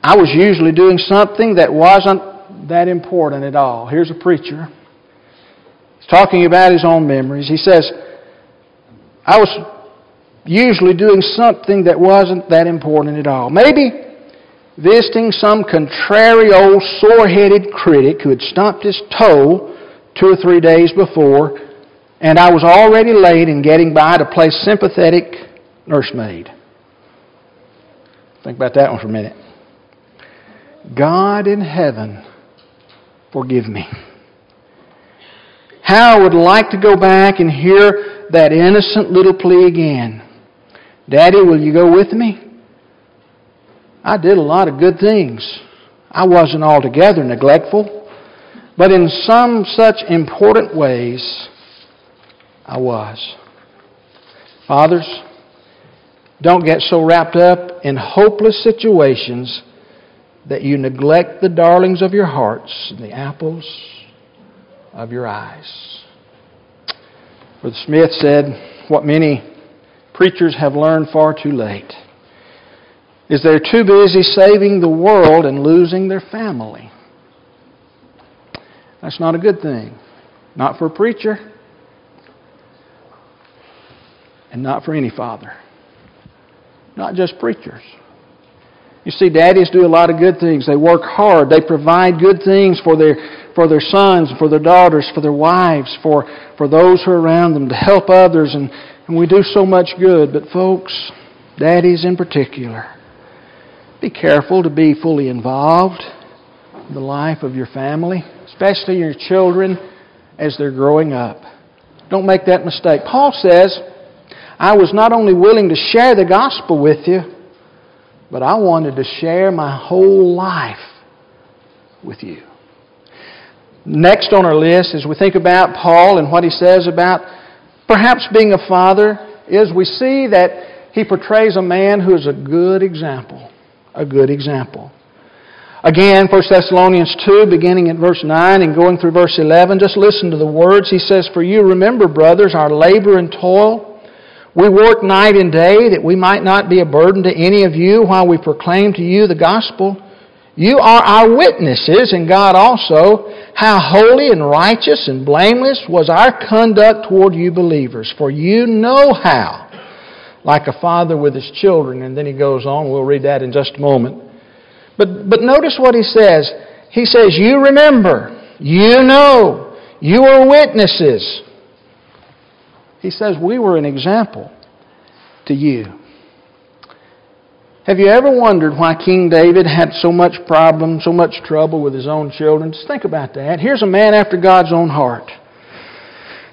I 0.00 0.14
was 0.14 0.30
usually 0.32 0.70
doing 0.70 0.98
something 0.98 1.56
that 1.56 1.72
wasn't 1.72 2.68
that 2.68 2.86
important 2.86 3.42
at 3.42 3.56
all. 3.56 3.88
Here's 3.88 4.08
a 4.08 4.14
preacher. 4.14 4.68
He's 5.98 6.06
talking 6.06 6.46
about 6.46 6.70
his 6.70 6.84
own 6.84 7.08
memories. 7.08 7.48
He 7.48 7.56
says, 7.56 7.90
I 9.26 9.38
was 9.40 9.50
usually 10.44 10.94
doing 10.94 11.20
something 11.20 11.82
that 11.84 11.98
wasn't 11.98 12.48
that 12.50 12.68
important 12.68 13.18
at 13.18 13.26
all. 13.26 13.50
Maybe 13.50 14.14
visiting 14.78 15.32
some 15.32 15.64
contrary 15.64 16.52
old 16.54 16.84
sore 17.00 17.26
headed 17.26 17.72
critic 17.72 18.22
who 18.22 18.30
had 18.30 18.40
stumped 18.42 18.84
his 18.84 19.02
toe 19.18 19.76
two 20.14 20.26
or 20.26 20.36
three 20.36 20.60
days 20.60 20.92
before, 20.92 21.58
and 22.20 22.38
I 22.38 22.50
was 22.52 22.62
already 22.62 23.12
late 23.12 23.48
in 23.48 23.62
getting 23.62 23.94
by 23.94 24.18
to 24.18 24.26
play 24.26 24.50
sympathetic 24.50 25.24
nursemaid. 25.86 26.50
Think 28.44 28.56
about 28.56 28.74
that 28.74 28.90
one 28.90 29.00
for 29.00 29.06
a 29.06 29.10
minute. 29.10 29.36
God 30.96 31.46
in 31.46 31.60
heaven, 31.60 32.24
forgive 33.32 33.66
me. 33.66 33.86
How 35.82 36.18
I 36.18 36.22
would 36.22 36.34
like 36.34 36.70
to 36.70 36.80
go 36.80 36.96
back 36.96 37.40
and 37.40 37.50
hear 37.50 38.26
that 38.30 38.52
innocent 38.52 39.10
little 39.10 39.34
plea 39.34 39.66
again. 39.66 40.22
Daddy, 41.08 41.38
will 41.38 41.60
you 41.60 41.72
go 41.72 41.90
with 41.90 42.12
me? 42.12 42.38
I 44.04 44.16
did 44.16 44.38
a 44.38 44.42
lot 44.42 44.68
of 44.68 44.78
good 44.78 44.98
things. 44.98 45.60
I 46.10 46.26
wasn't 46.26 46.64
altogether 46.64 47.24
neglectful, 47.24 48.08
but 48.76 48.90
in 48.90 49.08
some 49.08 49.64
such 49.66 49.96
important 50.08 50.74
ways, 50.74 51.48
I 52.70 52.78
was. 52.78 53.34
Fathers, 54.68 55.22
don't 56.40 56.64
get 56.64 56.80
so 56.82 57.04
wrapped 57.04 57.34
up 57.34 57.84
in 57.84 57.96
hopeless 57.96 58.62
situations 58.62 59.62
that 60.48 60.62
you 60.62 60.78
neglect 60.78 61.40
the 61.40 61.48
darlings 61.48 62.00
of 62.00 62.12
your 62.12 62.26
hearts 62.26 62.92
and 62.94 63.02
the 63.02 63.10
apples 63.10 63.68
of 64.92 65.10
your 65.10 65.26
eyes. 65.26 66.00
Brother 67.60 67.76
Smith 67.84 68.12
said, 68.12 68.86
What 68.86 69.04
many 69.04 69.42
preachers 70.14 70.54
have 70.56 70.74
learned 70.74 71.08
far 71.12 71.34
too 71.34 71.50
late 71.50 71.92
is 73.28 73.42
they're 73.42 73.58
too 73.58 73.82
busy 73.84 74.22
saving 74.22 74.80
the 74.80 74.88
world 74.88 75.44
and 75.44 75.64
losing 75.64 76.06
their 76.06 76.22
family. 76.30 76.88
That's 79.02 79.18
not 79.18 79.34
a 79.34 79.38
good 79.38 79.60
thing. 79.60 79.98
Not 80.54 80.78
for 80.78 80.86
a 80.86 80.90
preacher, 80.90 81.49
and 84.52 84.62
not 84.62 84.84
for 84.84 84.94
any 84.94 85.10
father. 85.10 85.52
Not 86.96 87.14
just 87.14 87.38
preachers. 87.38 87.82
You 89.04 89.12
see, 89.12 89.30
daddies 89.30 89.70
do 89.70 89.86
a 89.86 89.88
lot 89.88 90.10
of 90.10 90.18
good 90.18 90.38
things. 90.38 90.66
They 90.66 90.76
work 90.76 91.02
hard. 91.02 91.48
They 91.48 91.60
provide 91.60 92.20
good 92.20 92.42
things 92.44 92.80
for 92.84 92.96
their, 92.96 93.16
for 93.54 93.66
their 93.66 93.80
sons, 93.80 94.30
for 94.38 94.48
their 94.48 94.58
daughters, 94.58 95.10
for 95.14 95.22
their 95.22 95.32
wives, 95.32 95.96
for, 96.02 96.26
for 96.58 96.68
those 96.68 97.02
who 97.04 97.12
are 97.12 97.20
around 97.20 97.54
them, 97.54 97.68
to 97.70 97.74
help 97.74 98.10
others 98.10 98.54
and, 98.54 98.70
and 99.10 99.18
we 99.18 99.26
do 99.26 99.42
so 99.42 99.66
much 99.66 99.88
good, 99.98 100.32
but 100.32 100.44
folks, 100.52 101.10
daddies 101.58 102.04
in 102.04 102.16
particular, 102.16 102.94
be 104.00 104.08
careful 104.08 104.62
to 104.62 104.70
be 104.70 104.94
fully 104.94 105.28
involved 105.28 106.00
in 106.88 106.94
the 106.94 107.00
life 107.00 107.42
of 107.42 107.56
your 107.56 107.66
family, 107.66 108.22
especially 108.46 108.98
your 108.98 109.14
children 109.28 109.76
as 110.38 110.56
they're 110.58 110.70
growing 110.70 111.12
up. 111.12 111.38
Don't 112.08 112.24
make 112.24 112.46
that 112.46 112.64
mistake. 112.64 113.00
Paul 113.04 113.32
says, 113.32 113.80
I 114.60 114.76
was 114.76 114.92
not 114.92 115.10
only 115.10 115.32
willing 115.32 115.70
to 115.70 115.74
share 115.74 116.14
the 116.14 116.26
gospel 116.26 116.82
with 116.82 117.08
you, 117.08 117.22
but 118.30 118.42
I 118.42 118.58
wanted 118.58 118.94
to 118.96 119.04
share 119.04 119.50
my 119.50 119.74
whole 119.74 120.36
life 120.36 120.76
with 122.04 122.22
you. 122.22 122.42
Next 123.86 124.34
on 124.34 124.44
our 124.44 124.54
list, 124.54 124.94
as 124.94 125.06
we 125.08 125.14
think 125.14 125.34
about 125.34 125.74
Paul 125.74 126.18
and 126.18 126.30
what 126.30 126.44
he 126.44 126.50
says 126.50 126.86
about 126.86 127.22
perhaps 127.88 128.28
being 128.34 128.52
a 128.52 128.68
father 128.68 129.18
is 129.48 129.72
we 129.74 129.86
see 129.86 130.26
that 130.28 130.92
he 130.92 131.04
portrays 131.04 131.56
a 131.56 131.62
man 131.62 131.98
who 131.98 132.14
is 132.14 132.26
a 132.26 132.32
good 132.34 132.82
example. 132.82 133.50
A 133.94 134.04
good 134.04 134.28
example. 134.28 134.92
Again, 135.82 136.28
1 136.30 136.42
Thessalonians 136.50 137.16
2, 137.24 137.46
beginning 137.48 137.88
at 137.88 137.96
verse 137.96 138.22
9 138.22 138.60
and 138.60 138.74
going 138.74 138.98
through 138.98 139.12
verse 139.12 139.38
11, 139.38 139.78
just 139.78 139.96
listen 139.96 140.30
to 140.30 140.36
the 140.36 140.46
words. 140.46 140.90
He 140.90 140.98
says, 140.98 141.30
For 141.32 141.42
you 141.42 141.62
remember, 141.62 142.08
brothers, 142.08 142.54
our 142.54 142.68
labor 142.68 143.16
and 143.16 143.32
toil. 143.32 143.89
We 144.54 144.68
work 144.68 145.02
night 145.02 145.36
and 145.36 145.52
day 145.52 145.90
that 145.90 146.02
we 146.02 146.16
might 146.16 146.42
not 146.42 146.68
be 146.68 146.80
a 146.80 146.84
burden 146.84 147.22
to 147.22 147.30
any 147.30 147.64
of 147.64 147.74
you 147.74 148.02
while 148.02 148.26
we 148.26 148.36
proclaim 148.36 148.92
to 148.94 149.02
you 149.02 149.26
the 149.26 149.38
gospel. 149.38 149.96
You 150.56 150.78
are 150.78 151.02
our 151.02 151.36
witnesses, 151.36 152.12
and 152.12 152.28
God 152.28 152.56
also, 152.56 153.30
how 153.54 153.78
holy 153.80 154.28
and 154.28 154.44
righteous 154.44 155.06
and 155.06 155.24
blameless 155.24 155.86
was 155.88 156.10
our 156.10 156.36
conduct 156.48 157.08
toward 157.08 157.34
you 157.34 157.52
believers. 157.52 158.12
For 158.18 158.30
you 158.30 158.66
know 158.66 159.14
how, 159.14 159.70
like 160.42 160.66
a 160.66 160.80
father 160.80 161.16
with 161.16 161.34
his 161.34 161.50
children. 161.54 162.02
And 162.02 162.16
then 162.16 162.26
he 162.26 162.32
goes 162.32 162.66
on, 162.66 162.90
we'll 162.90 163.04
read 163.04 163.22
that 163.22 163.42
in 163.42 163.52
just 163.52 163.76
a 163.76 163.80
moment. 163.80 164.22
But, 164.98 165.30
but 165.30 165.40
notice 165.40 165.76
what 165.78 165.94
he 165.94 166.02
says. 166.02 166.50
He 166.90 167.04
says, 167.04 167.38
You 167.38 167.64
remember, 167.64 168.36
you 168.58 169.02
know, 169.04 169.78
you 170.00 170.24
are 170.24 170.46
witnesses. 170.46 171.42
He 173.00 173.10
says, 173.10 173.36
We 173.40 173.58
were 173.58 173.76
an 173.76 173.84
example 173.84 174.50
to 175.46 175.54
you. 175.54 176.00
Have 177.86 177.98
you 177.98 178.08
ever 178.08 178.30
wondered 178.30 178.72
why 178.76 178.94
King 178.94 179.30
David 179.30 179.66
had 179.66 179.92
so 179.94 180.12
much 180.12 180.34
problem, 180.46 181.00
so 181.00 181.12
much 181.12 181.42
trouble 181.44 181.82
with 181.82 181.94
his 181.94 182.06
own 182.06 182.30
children? 182.30 182.72
Just 182.72 182.86
think 182.86 183.04
about 183.04 183.34
that. 183.34 183.58
Here's 183.58 183.82
a 183.82 183.86
man 183.86 184.14
after 184.14 184.36
God's 184.36 184.72
own 184.72 184.88
heart. 184.88 185.30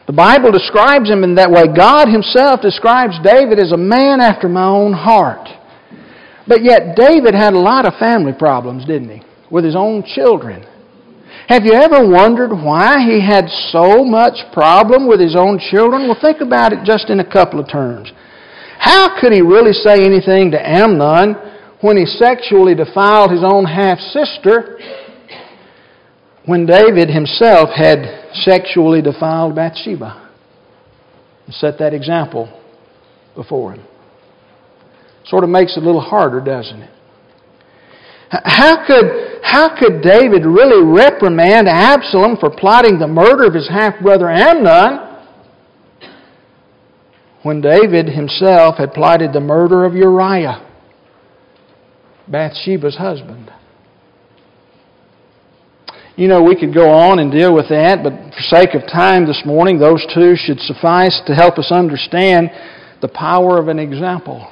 The 0.08 0.14
Bible 0.14 0.54
describes 0.54 1.10
him 1.10 1.26
in 1.26 1.36
that 1.36 1.52
way. 1.52 1.66
God 1.68 2.08
himself 2.08 2.62
describes 2.62 3.20
David 3.22 3.60
as 3.60 3.74
a 3.74 3.78
man 3.78 4.22
after 4.22 4.48
my 4.48 4.64
own 4.64 4.94
heart. 4.94 5.50
But 6.48 6.64
yet 6.64 6.96
David 6.96 7.36
had 7.36 7.54
a 7.54 7.60
lot 7.60 7.86
of 7.86 7.94
family 8.00 8.32
problems, 8.32 8.86
didn't 8.86 9.10
he? 9.10 9.22
With 9.52 9.66
his 9.66 9.76
own 9.76 10.04
children. 10.16 10.66
Have 11.48 11.64
you 11.64 11.72
ever 11.72 12.06
wondered 12.06 12.52
why 12.52 13.00
he 13.00 13.26
had 13.26 13.48
so 13.72 14.04
much 14.04 14.36
problem 14.52 15.08
with 15.08 15.22
his 15.22 15.34
own 15.34 15.60
children? 15.60 16.04
Well, 16.04 16.18
think 16.20 16.42
about 16.42 16.74
it 16.74 16.80
just 16.84 17.10
in 17.10 17.22
a 17.22 17.26
couple 17.26 17.62
of 17.62 17.70
terms. 17.70 18.12
How 18.80 19.18
could 19.20 19.32
he 19.32 19.42
really 19.42 19.72
say 19.72 20.04
anything 20.04 20.52
to 20.52 20.60
Amnon 20.60 21.36
when 21.80 21.96
he 21.96 22.06
sexually 22.06 22.76
defiled 22.76 23.32
his 23.32 23.44
own 23.46 23.64
half 23.64 23.98
sister 23.98 24.78
when 26.46 26.66
David 26.66 27.10
himself 27.10 27.70
had 27.74 28.30
sexually 28.34 29.02
defiled 29.02 29.56
Bathsheba? 29.56 30.30
And 31.46 31.56
set 31.56 31.80
that 31.80 31.94
example 31.94 32.62
before 33.36 33.76
him. 33.76 33.86
Sort 35.26 35.46
of 35.46 35.50
makes 35.50 35.78
it 35.78 35.84
a 35.84 35.86
little 35.86 36.02
harder, 36.02 36.42
doesn't 36.42 36.82
it? 36.82 36.97
How 38.30 38.86
could, 38.86 39.40
how 39.42 39.78
could 39.78 40.02
David 40.02 40.46
really 40.46 40.84
reprimand 40.84 41.70
Absalom 41.70 42.38
for 42.38 42.50
plotting 42.50 43.00
the 43.00 43.08
murder 43.08 43.46
of 43.46 43.54
his 43.54 43.70
half 43.70 44.02
brother 44.02 44.30
Amnon 44.30 45.08
when 47.44 47.62
David 47.62 48.10
himself 48.10 48.76
had 48.78 48.94
plotted 48.94 49.32
the 49.32 49.40
murder 49.40 49.86
of 49.86 49.96
Uriah, 49.96 50.68
Bathsheba's 52.28 52.98
husband. 52.98 53.50
You 56.18 56.28
know, 56.28 56.44
we 56.44 56.60
could 56.60 56.74
go 56.74 56.90
on 56.90 57.20
and 57.20 57.32
deal 57.32 57.54
with 57.54 57.70
that, 57.70 58.04
but 58.04 58.12
for 58.34 58.42
sake 58.42 58.74
of 58.74 58.82
time 58.92 59.26
this 59.26 59.44
morning, 59.46 59.80
those 59.80 60.06
two 60.14 60.36
should 60.36 60.60
suffice 60.60 61.22
to 61.28 61.36
help 61.36 61.58
us 61.58 61.72
understand 61.72 62.50
the 63.02 63.08
power 63.08 63.58
of 63.60 63.70
an 63.70 63.80
example. 63.80 64.52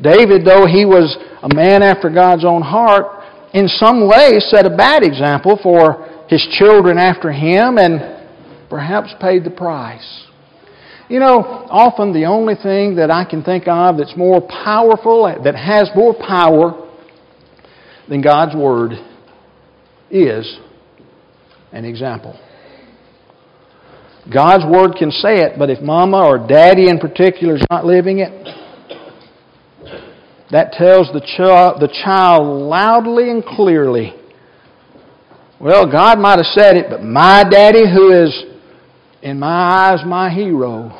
David, 0.00 0.44
though 0.44 0.66
he 0.66 0.84
was 0.84 1.16
a 1.42 1.54
man 1.54 1.82
after 1.82 2.10
God's 2.10 2.44
own 2.44 2.62
heart, 2.62 3.24
in 3.52 3.68
some 3.68 4.08
ways 4.08 4.46
set 4.50 4.66
a 4.66 4.76
bad 4.76 5.02
example 5.04 5.58
for 5.62 6.24
his 6.28 6.46
children 6.58 6.98
after 6.98 7.30
him 7.30 7.78
and 7.78 8.26
perhaps 8.68 9.14
paid 9.20 9.44
the 9.44 9.50
price. 9.50 10.24
You 11.08 11.20
know, 11.20 11.38
often 11.70 12.12
the 12.12 12.24
only 12.24 12.54
thing 12.54 12.96
that 12.96 13.10
I 13.10 13.24
can 13.24 13.44
think 13.44 13.68
of 13.68 13.98
that's 13.98 14.16
more 14.16 14.40
powerful, 14.40 15.24
that 15.44 15.54
has 15.54 15.90
more 15.94 16.14
power 16.14 16.90
than 18.08 18.22
God's 18.22 18.56
Word 18.56 18.92
is 20.10 20.58
an 21.72 21.84
example. 21.84 22.38
God's 24.32 24.64
Word 24.64 24.96
can 24.98 25.10
say 25.10 25.42
it, 25.42 25.58
but 25.58 25.68
if 25.68 25.82
Mama 25.82 26.24
or 26.26 26.38
Daddy 26.38 26.88
in 26.88 26.98
particular 26.98 27.56
is 27.56 27.64
not 27.70 27.84
living 27.84 28.20
it, 28.20 28.63
that 30.54 30.70
tells 30.70 31.08
the 31.12 31.20
child, 31.36 31.80
the 31.80 31.88
child 32.04 32.46
loudly 32.46 33.28
and 33.28 33.44
clearly, 33.44 34.14
well, 35.60 35.90
God 35.90 36.20
might 36.20 36.38
have 36.38 36.46
said 36.46 36.76
it, 36.76 36.86
but 36.88 37.02
my 37.02 37.42
daddy, 37.42 37.82
who 37.92 38.12
is 38.12 38.44
in 39.20 39.40
my 39.40 39.48
eyes 39.48 40.06
my 40.06 40.30
hero, 40.30 40.96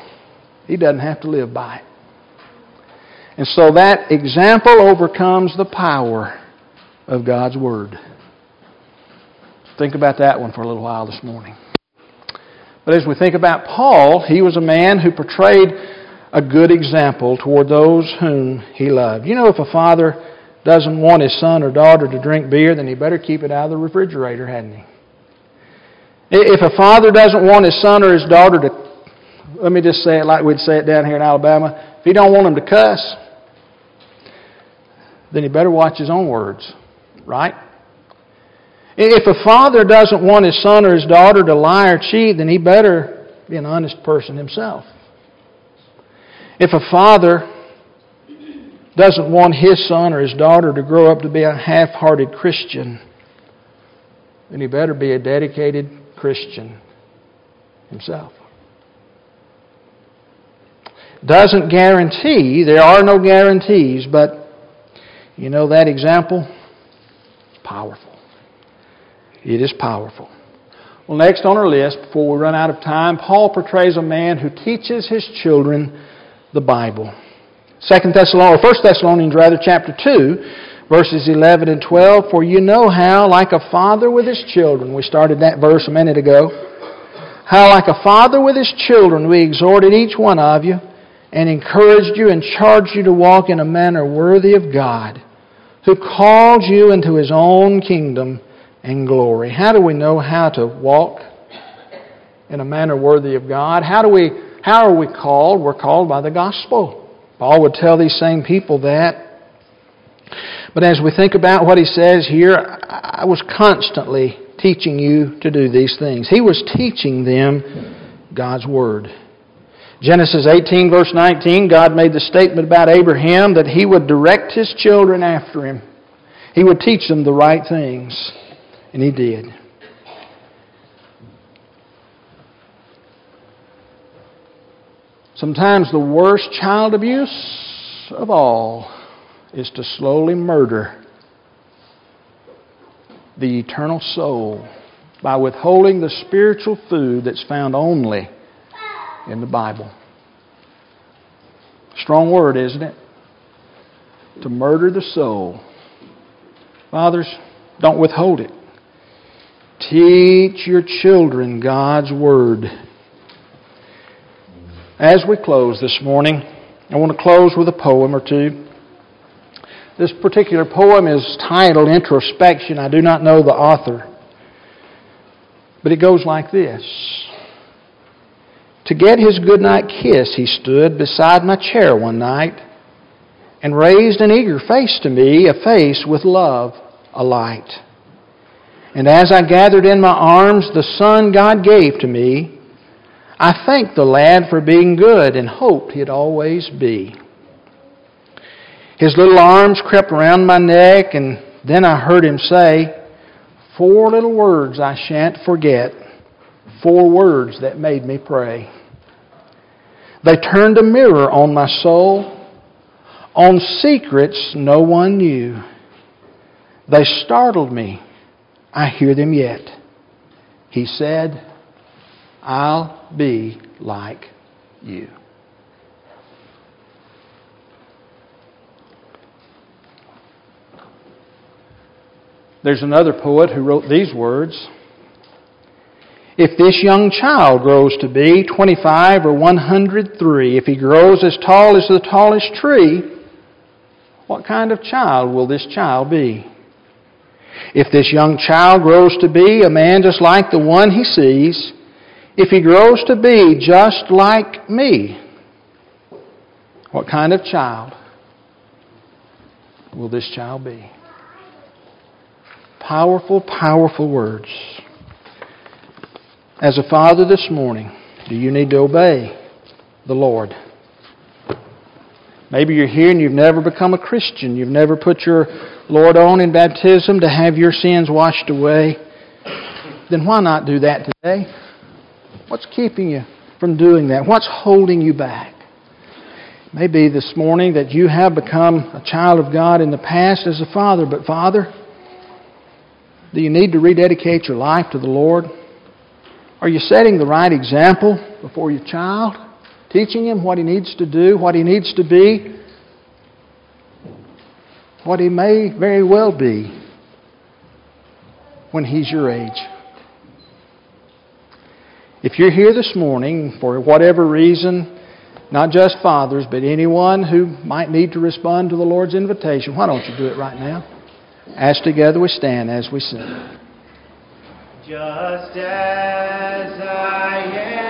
he 0.67 0.77
doesn't 0.77 0.99
have 0.99 1.21
to 1.21 1.31
live 1.31 1.55
by 1.55 1.77
it. 1.77 1.85
And 3.37 3.47
so 3.47 3.71
that 3.75 4.11
example 4.11 4.73
overcomes 4.81 5.57
the 5.57 5.67
power 5.67 6.43
of 7.07 7.25
God's 7.25 7.57
Word. 7.57 7.97
Think 9.79 9.95
about 9.95 10.19
that 10.19 10.41
one 10.41 10.51
for 10.51 10.63
a 10.63 10.67
little 10.67 10.83
while 10.83 11.07
this 11.07 11.21
morning. 11.23 11.55
But 12.85 12.97
as 12.97 13.07
we 13.07 13.15
think 13.15 13.37
about 13.37 13.67
Paul, 13.67 14.25
he 14.27 14.43
was 14.43 14.57
a 14.57 14.61
man 14.61 14.99
who 14.99 15.13
portrayed 15.13 15.69
a 16.35 16.43
good 16.43 16.73
example 16.73 17.39
toward 17.39 17.69
those 17.69 18.13
whom 18.19 18.59
he 18.75 18.91
loved. 18.91 19.25
You 19.25 19.37
know, 19.37 19.47
if 19.47 19.61
a 19.61 19.71
father 19.71 20.21
doesn't 20.65 21.01
want 21.01 21.23
his 21.23 21.39
son 21.39 21.63
or 21.63 21.71
daughter 21.73 22.09
to 22.09 22.21
drink 22.21 22.51
beer, 22.51 22.75
then 22.75 22.89
he 22.89 22.95
better 22.97 23.19
keep 23.19 23.43
it 23.45 23.53
out 23.53 23.67
of 23.67 23.71
the 23.71 23.77
refrigerator, 23.77 24.45
hadn't 24.45 24.75
he? 24.75 24.85
If 26.31 26.61
a 26.61 26.77
father 26.77 27.13
doesn't 27.13 27.47
want 27.47 27.65
his 27.65 27.81
son 27.81 28.03
or 28.03 28.13
his 28.13 28.29
daughter 28.29 28.59
to, 28.59 28.69
let 29.63 29.71
me 29.71 29.81
just 29.81 29.99
say 29.99 30.19
it 30.19 30.27
like 30.27 30.43
we'd 30.43 30.59
say 30.59 30.79
it 30.79 30.87
down 30.87 31.07
here 31.07 31.15
in 31.15 31.23
Alabama, 31.23 31.97
if 31.99 32.05
he 32.05 32.13
don't 32.13 32.33
want 32.33 32.45
them 32.47 32.57
to 32.57 32.69
cuss, 32.69 33.15
then 35.33 35.45
he 35.45 35.49
better 35.49 35.71
watch 35.71 35.99
his 35.99 36.11
own 36.11 36.29
words, 36.29 36.73
right? 37.25 37.55
If 38.97 39.27
a 39.29 39.45
father 39.45 39.85
doesn't 39.85 40.25
want 40.25 40.47
his 40.47 40.61
son 40.63 40.85
or 40.85 40.95
his 40.95 41.07
daughter 41.07 41.45
to 41.45 41.55
lie 41.55 41.91
or 41.91 41.99
cheat, 41.99 42.39
then 42.39 42.49
he 42.49 42.59
better 42.59 43.29
be 43.49 43.57
an 43.57 43.67
honest 43.67 44.03
person 44.03 44.37
himself. 44.37 44.85
If 46.59 46.73
a 46.73 46.91
father 46.91 47.51
doesn't 48.97 49.31
want 49.31 49.55
his 49.55 49.89
son 49.89 50.13
or 50.13 50.21
his 50.21 50.35
daughter 50.35 50.73
to 50.73 50.83
grow 50.83 51.11
up 51.11 51.23
to 51.23 51.29
be 51.29 51.43
a 51.43 51.55
half 51.55 51.91
hearted 51.91 52.33
Christian, 52.33 53.01
then 54.51 54.61
he 54.61 54.67
better 54.67 54.95
be 54.95 55.13
a 55.13 55.19
dedicated 55.19 55.91
Christian 56.17 56.81
himself. 57.91 58.33
Doesn't 61.25 61.71
guarantee, 61.71 62.65
there 62.65 62.83
are 62.83 63.03
no 63.03 63.19
guarantees, 63.19 64.07
but 64.11 64.49
you 65.37 65.51
know 65.51 65.69
that 65.69 65.89
example? 65.89 66.47
Powerful. 67.65 68.17
It 69.43 69.61
is 69.61 69.73
powerful. 69.79 70.31
Well, 71.09 71.19
next 71.19 71.45
on 71.45 71.57
our 71.57 71.67
list, 71.67 71.99
before 72.07 72.35
we 72.35 72.41
run 72.41 72.55
out 72.55 72.71
of 72.71 72.77
time, 72.77 73.17
Paul 73.17 73.53
portrays 73.53 73.97
a 73.97 74.03
man 74.03 74.39
who 74.39 74.51
teaches 74.51 75.09
his 75.09 75.29
children 75.43 76.07
the 76.55 76.61
Bible. 76.61 77.13
Second 77.81 78.15
Thessalonians, 78.15 78.61
or 78.61 78.63
First 78.63 78.81
Thessalonians 78.85 79.35
rather, 79.35 79.59
chapter 79.61 79.93
two, 80.03 80.37
verses 80.89 81.29
eleven 81.29 81.69
and 81.69 81.83
twelve. 81.83 82.31
For 82.31 82.45
you 82.45 82.61
know 82.61 82.89
how, 82.89 83.29
like 83.29 83.51
a 83.51 83.59
father 83.71 84.09
with 84.09 84.25
his 84.25 84.43
children, 84.55 84.95
we 84.95 85.03
started 85.03 85.41
that 85.41 85.59
verse 85.61 85.89
a 85.89 85.91
minute 85.91 86.17
ago. 86.17 86.71
How, 87.45 87.69
like 87.71 87.89
a 87.89 88.01
father 88.05 88.41
with 88.41 88.57
his 88.57 88.73
children, 88.87 89.29
we 89.29 89.43
exhorted 89.43 89.93
each 89.93 90.17
one 90.17 90.39
of 90.39 90.65
you 90.65 90.77
and 91.33 91.49
encouraged 91.49 92.17
you 92.17 92.31
and 92.31 92.41
charged 92.57 92.93
you 92.95 93.03
to 93.03 93.13
walk 93.13 93.51
in 93.51 93.59
a 93.59 93.65
manner 93.65 94.07
worthy 94.07 94.55
of 94.55 94.73
God, 94.73 95.21
who 95.85 95.97
called 95.97 96.63
you 96.63 96.93
into 96.93 97.17
his 97.17 97.33
own 97.35 97.81
kingdom 97.81 98.41
and 98.85 99.09
glory. 99.09 99.53
How 99.53 99.73
do 99.73 99.83
we 99.83 99.93
know 99.93 100.21
how 100.21 100.51
to 100.51 100.69
walk 100.69 101.19
in 102.49 102.61
a 102.61 102.65
manner 102.65 102.97
worthy 102.97 103.35
of 103.35 103.49
God? 103.49 103.83
How 103.83 104.01
do 104.01 104.09
we 104.09 104.31
how 104.65 104.87
are 104.89 104.97
we 104.97 105.07
called? 105.07 105.61
We're 105.61 105.79
called 105.79 106.09
by 106.09 106.23
the 106.23 106.31
gospel. 106.31 107.07
Paul 107.39 107.61
would 107.61 107.75
tell 107.75 107.99
these 107.99 108.19
same 108.19 108.43
people 108.43 108.81
that. 108.81 109.43
But 110.73 110.85
as 110.85 111.03
we 111.05 111.13
think 111.15 111.35
about 111.35 111.67
what 111.67 111.77
he 111.77 111.85
says 111.85 112.27
here, 112.27 112.57
I 112.89 113.27
was 113.27 113.43
constantly 113.59 114.39
teaching 114.59 114.99
you 114.99 115.39
to 115.43 115.51
do 115.51 115.69
these 115.69 115.97
things. 115.99 116.31
He 116.31 116.41
was 116.41 116.65
teaching 116.75 117.25
them 117.25 118.25
God's 118.35 118.67
Word. 118.67 119.09
Genesis 120.01 120.47
18, 120.47 120.89
verse 120.89 121.13
19, 121.13 121.69
God 121.69 121.95
made 121.95 122.15
the 122.15 122.21
statement 122.21 122.67
about 122.67 122.89
Abraham 122.89 123.53
that 123.57 123.67
he 123.67 123.85
would 123.85 124.07
direct 124.07 124.53
his 124.53 124.75
children 124.79 125.23
after 125.23 125.67
him. 125.67 125.83
He 126.55 126.65
would 126.65 126.81
teach 126.81 127.07
them 127.07 127.23
the 127.23 127.35
right 127.35 127.63
things. 127.69 128.33
And 128.95 129.03
he 129.03 129.13
did. 129.13 129.45
Sometimes 135.37 135.91
the 135.91 135.99
worst 135.99 136.51
child 136.61 136.95
abuse 136.95 138.09
of 138.11 138.31
all 138.31 138.91
is 139.53 139.71
to 139.75 139.83
slowly 139.83 140.35
murder 140.35 141.03
the 143.39 143.59
eternal 143.59 144.01
soul 144.01 144.69
by 145.23 145.37
withholding 145.37 146.01
the 146.01 146.11
spiritual 146.27 146.79
food 146.89 147.25
that's 147.25 147.45
found 147.49 147.75
only 147.75 148.29
in 149.27 149.41
the 149.41 149.47
Bible. 149.47 149.93
Strong 151.97 152.31
word, 152.31 152.57
isn't 152.57 152.83
it? 152.83 152.95
To 154.43 154.49
murder 154.49 154.91
the 154.91 155.01
soul. 155.01 155.61
Fathers, 156.91 157.33
don't 157.81 157.99
withhold 157.99 158.41
it. 158.41 158.51
Teach 159.81 160.67
your 160.67 160.83
children 161.03 161.61
God's 161.61 162.13
Word. 162.13 162.65
As 164.99 165.25
we 165.29 165.37
close 165.37 165.81
this 165.81 165.99
morning, 166.01 166.41
I 166.89 166.95
want 166.95 167.11
to 167.11 167.19
close 167.21 167.55
with 167.57 167.67
a 167.67 167.73
poem 167.73 168.15
or 168.15 168.21
two. 168.21 168.65
This 169.99 170.13
particular 170.23 170.65
poem 170.65 171.09
is 171.09 171.37
titled 171.49 171.89
Introspection. 171.89 172.79
I 172.79 172.89
do 172.89 173.03
not 173.03 173.21
know 173.21 173.43
the 173.43 173.51
author. 173.51 174.09
But 175.83 175.91
it 175.91 176.01
goes 176.01 176.25
like 176.25 176.53
this 176.53 176.81
To 178.87 178.95
get 178.95 179.19
his 179.19 179.41
goodnight 179.41 179.89
kiss, 179.89 180.33
he 180.37 180.47
stood 180.47 180.97
beside 180.97 181.43
my 181.43 181.57
chair 181.57 181.97
one 181.97 182.21
night 182.21 182.61
and 183.65 183.77
raised 183.77 184.21
an 184.21 184.31
eager 184.31 184.61
face 184.61 185.01
to 185.03 185.11
me, 185.11 185.49
a 185.49 185.55
face 185.55 186.05
with 186.07 186.25
love 186.25 186.73
alight. 187.13 187.69
And 188.95 189.09
as 189.09 189.33
I 189.33 189.43
gathered 189.43 189.87
in 189.87 190.01
my 190.01 190.15
arms 190.15 190.71
the 190.73 190.85
son 190.85 191.33
God 191.33 191.65
gave 191.65 191.99
to 191.99 192.07
me, 192.07 192.54
I 193.45 193.67
thanked 193.67 193.95
the 193.95 194.05
lad 194.05 194.45
for 194.49 194.63
being 194.63 194.97
good 194.97 195.37
and 195.37 195.47
hoped 195.47 195.93
he'd 195.93 196.09
always 196.09 196.71
be. 196.81 197.15
His 198.99 199.19
little 199.19 199.39
arms 199.39 199.83
crept 199.85 200.11
around 200.11 200.47
my 200.47 200.57
neck, 200.57 201.13
and 201.13 201.45
then 201.63 201.85
I 201.85 202.01
heard 202.01 202.25
him 202.25 202.39
say, 202.39 203.05
Four 203.77 204.13
little 204.13 204.35
words 204.35 204.81
I 204.81 204.97
shan't 204.97 205.37
forget, 205.45 205.93
four 206.83 207.11
words 207.11 207.61
that 207.61 207.79
made 207.79 208.07
me 208.07 208.17
pray. 208.17 208.73
They 210.25 210.37
turned 210.37 210.79
a 210.79 210.83
mirror 210.83 211.31
on 211.31 211.53
my 211.53 211.67
soul, 211.83 212.49
on 213.35 213.59
secrets 213.83 214.55
no 214.57 214.81
one 214.81 215.19
knew. 215.19 215.63
They 216.91 217.05
startled 217.05 217.73
me 217.73 218.01
I 218.73 218.89
hear 218.89 219.15
them 219.15 219.35
yet. 219.35 219.61
He 220.71 220.87
said, 220.87 221.44
I'll 222.45 223.09
be 223.17 223.59
like 223.81 224.27
you. 224.83 225.09
There's 232.63 232.83
another 232.83 233.15
poet 233.15 233.49
who 233.51 233.63
wrote 233.63 233.89
these 233.89 234.15
words 234.15 234.69
If 236.37 236.59
this 236.59 236.81
young 236.83 237.11
child 237.11 237.63
grows 237.63 237.97
to 238.03 238.09
be 238.09 238.45
25 238.45 239.25
or 239.25 239.33
103, 239.33 240.59
if 240.59 240.65
he 240.65 240.77
grows 240.77 241.25
as 241.25 241.39
tall 241.47 241.79
as 241.79 241.89
the 241.89 242.01
tallest 242.01 242.53
tree, 242.55 243.03
what 244.27 244.45
kind 244.45 244.71
of 244.71 244.83
child 244.83 245.35
will 245.35 245.47
this 245.47 245.67
child 245.75 246.11
be? 246.11 246.47
If 247.75 247.91
this 247.91 248.11
young 248.13 248.37
child 248.37 248.83
grows 248.83 249.17
to 249.21 249.29
be 249.31 249.63
a 249.63 249.71
man 249.71 250.03
just 250.03 250.21
like 250.21 250.51
the 250.51 250.59
one 250.59 250.91
he 250.91 251.05
sees, 251.05 251.73
if 252.37 252.49
he 252.49 252.61
grows 252.61 253.03
to 253.07 253.17
be 253.17 253.59
just 253.61 254.11
like 254.11 254.69
me, 254.69 255.21
what 256.91 257.07
kind 257.07 257.33
of 257.33 257.45
child 257.45 257.93
will 259.95 260.09
this 260.09 260.31
child 260.35 260.65
be? 260.65 260.91
Powerful, 262.81 263.41
powerful 263.41 264.11
words. 264.11 264.49
As 266.61 266.79
a 266.79 266.89
father 266.89 267.25
this 267.27 267.49
morning, 267.51 267.91
do 268.29 268.35
you 268.35 268.51
need 268.51 268.71
to 268.71 268.79
obey 268.79 269.39
the 270.07 270.15
Lord? 270.15 270.55
Maybe 272.51 272.75
you're 272.75 272.87
here 272.87 273.11
and 273.11 273.21
you've 273.21 273.33
never 273.33 273.61
become 273.61 273.95
a 273.95 273.99
Christian. 273.99 274.57
You've 274.57 274.69
never 274.69 274.97
put 274.97 275.23
your 275.23 275.47
Lord 275.89 276.17
on 276.17 276.41
in 276.41 276.53
baptism 276.53 277.21
to 277.21 277.29
have 277.29 277.57
your 277.57 277.73
sins 277.73 278.09
washed 278.11 278.51
away. 278.51 278.97
Then 280.11 280.25
why 280.25 280.41
not 280.41 280.67
do 280.67 280.79
that 280.81 281.11
today? 281.23 281.47
What's 282.49 282.67
keeping 282.67 283.11
you 283.11 283.23
from 283.59 283.77
doing 283.77 284.09
that? 284.09 284.27
What's 284.27 284.49
holding 284.51 285.01
you 285.01 285.15
back? 285.15 285.55
Maybe 286.75 287.09
this 287.09 287.33
morning 287.37 287.75
that 287.75 287.93
you 287.93 288.09
have 288.09 288.35
become 288.35 288.81
a 288.93 289.03
child 289.05 289.39
of 289.45 289.53
God 289.53 289.81
in 289.81 289.91
the 289.91 289.99
past 289.99 290.47
as 290.47 290.61
a 290.61 290.71
father, 290.73 291.07
but 291.07 291.25
Father, 291.25 291.73
do 293.33 293.41
you 293.41 293.49
need 293.49 293.73
to 293.73 293.79
rededicate 293.79 294.45
your 294.45 294.57
life 294.57 294.87
to 294.93 294.99
the 294.99 295.07
Lord? 295.07 295.45
Are 296.61 296.69
you 296.69 296.81
setting 296.81 297.19
the 297.19 297.27
right 297.27 297.53
example 297.53 298.19
before 298.43 298.71
your 298.71 298.85
child? 298.85 299.37
Teaching 299.91 300.27
him 300.27 300.45
what 300.45 300.59
he 300.59 300.65
needs 300.65 300.95
to 300.97 301.11
do, 301.11 301.39
what 301.39 301.55
he 301.55 301.63
needs 301.63 301.95
to 301.95 302.03
be, 302.03 302.61
what 305.05 305.21
he 305.21 305.29
may 305.29 305.73
very 305.79 306.03
well 306.03 306.37
be 306.37 306.83
when 308.73 308.85
he's 308.85 309.11
your 309.11 309.31
age. 309.31 309.74
If 312.25 312.39
you're 312.39 312.51
here 312.51 312.73
this 312.73 312.97
morning 312.97 313.59
for 313.61 313.79
whatever 313.79 314.27
reason, 314.27 314.99
not 315.53 315.69
just 315.69 315.99
fathers, 316.03 316.47
but 316.51 316.65
anyone 316.65 317.23
who 317.23 317.49
might 317.63 317.91
need 317.91 318.13
to 318.13 318.19
respond 318.19 318.71
to 318.71 318.77
the 318.77 318.83
Lord's 318.83 319.15
invitation, 319.15 319.77
why 319.77 319.87
don't 319.87 320.03
you 320.09 320.17
do 320.17 320.29
it 320.29 320.39
right 320.39 320.59
now? 320.59 320.89
As 321.55 321.79
together 321.85 322.19
we 322.19 322.29
stand 322.29 322.71
as 322.71 322.89
we 322.91 323.01
sing. 323.01 323.21
Just 324.89 325.55
as 325.55 326.81
I 326.81 327.43
am 327.53 327.84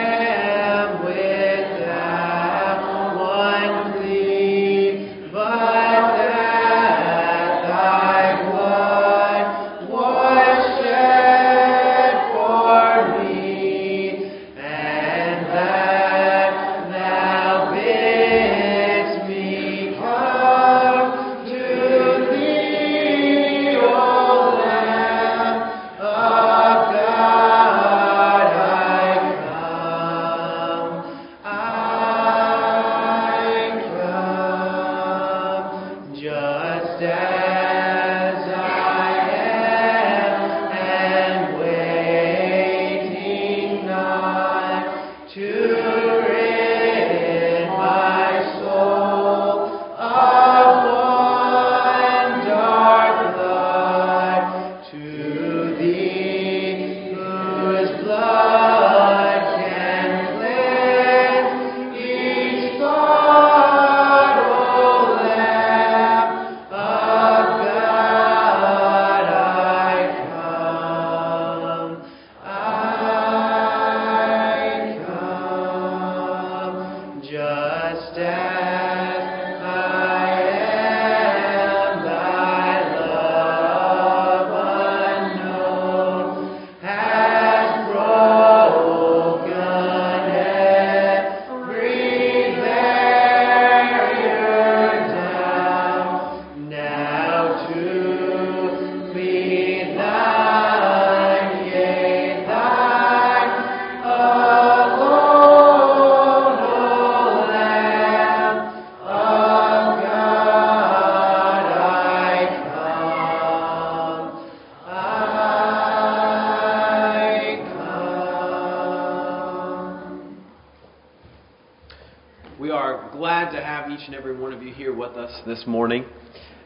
are 122.74 123.08
glad 123.12 123.52
to 123.52 123.62
have 123.62 123.88
each 123.88 124.06
and 124.06 124.16
every 124.16 124.37
one 124.37 124.52
of 124.52 124.60
you 124.60 124.74
here 124.74 124.92
with 124.92 125.12
us 125.12 125.42
this 125.46 125.62
morning. 125.64 126.04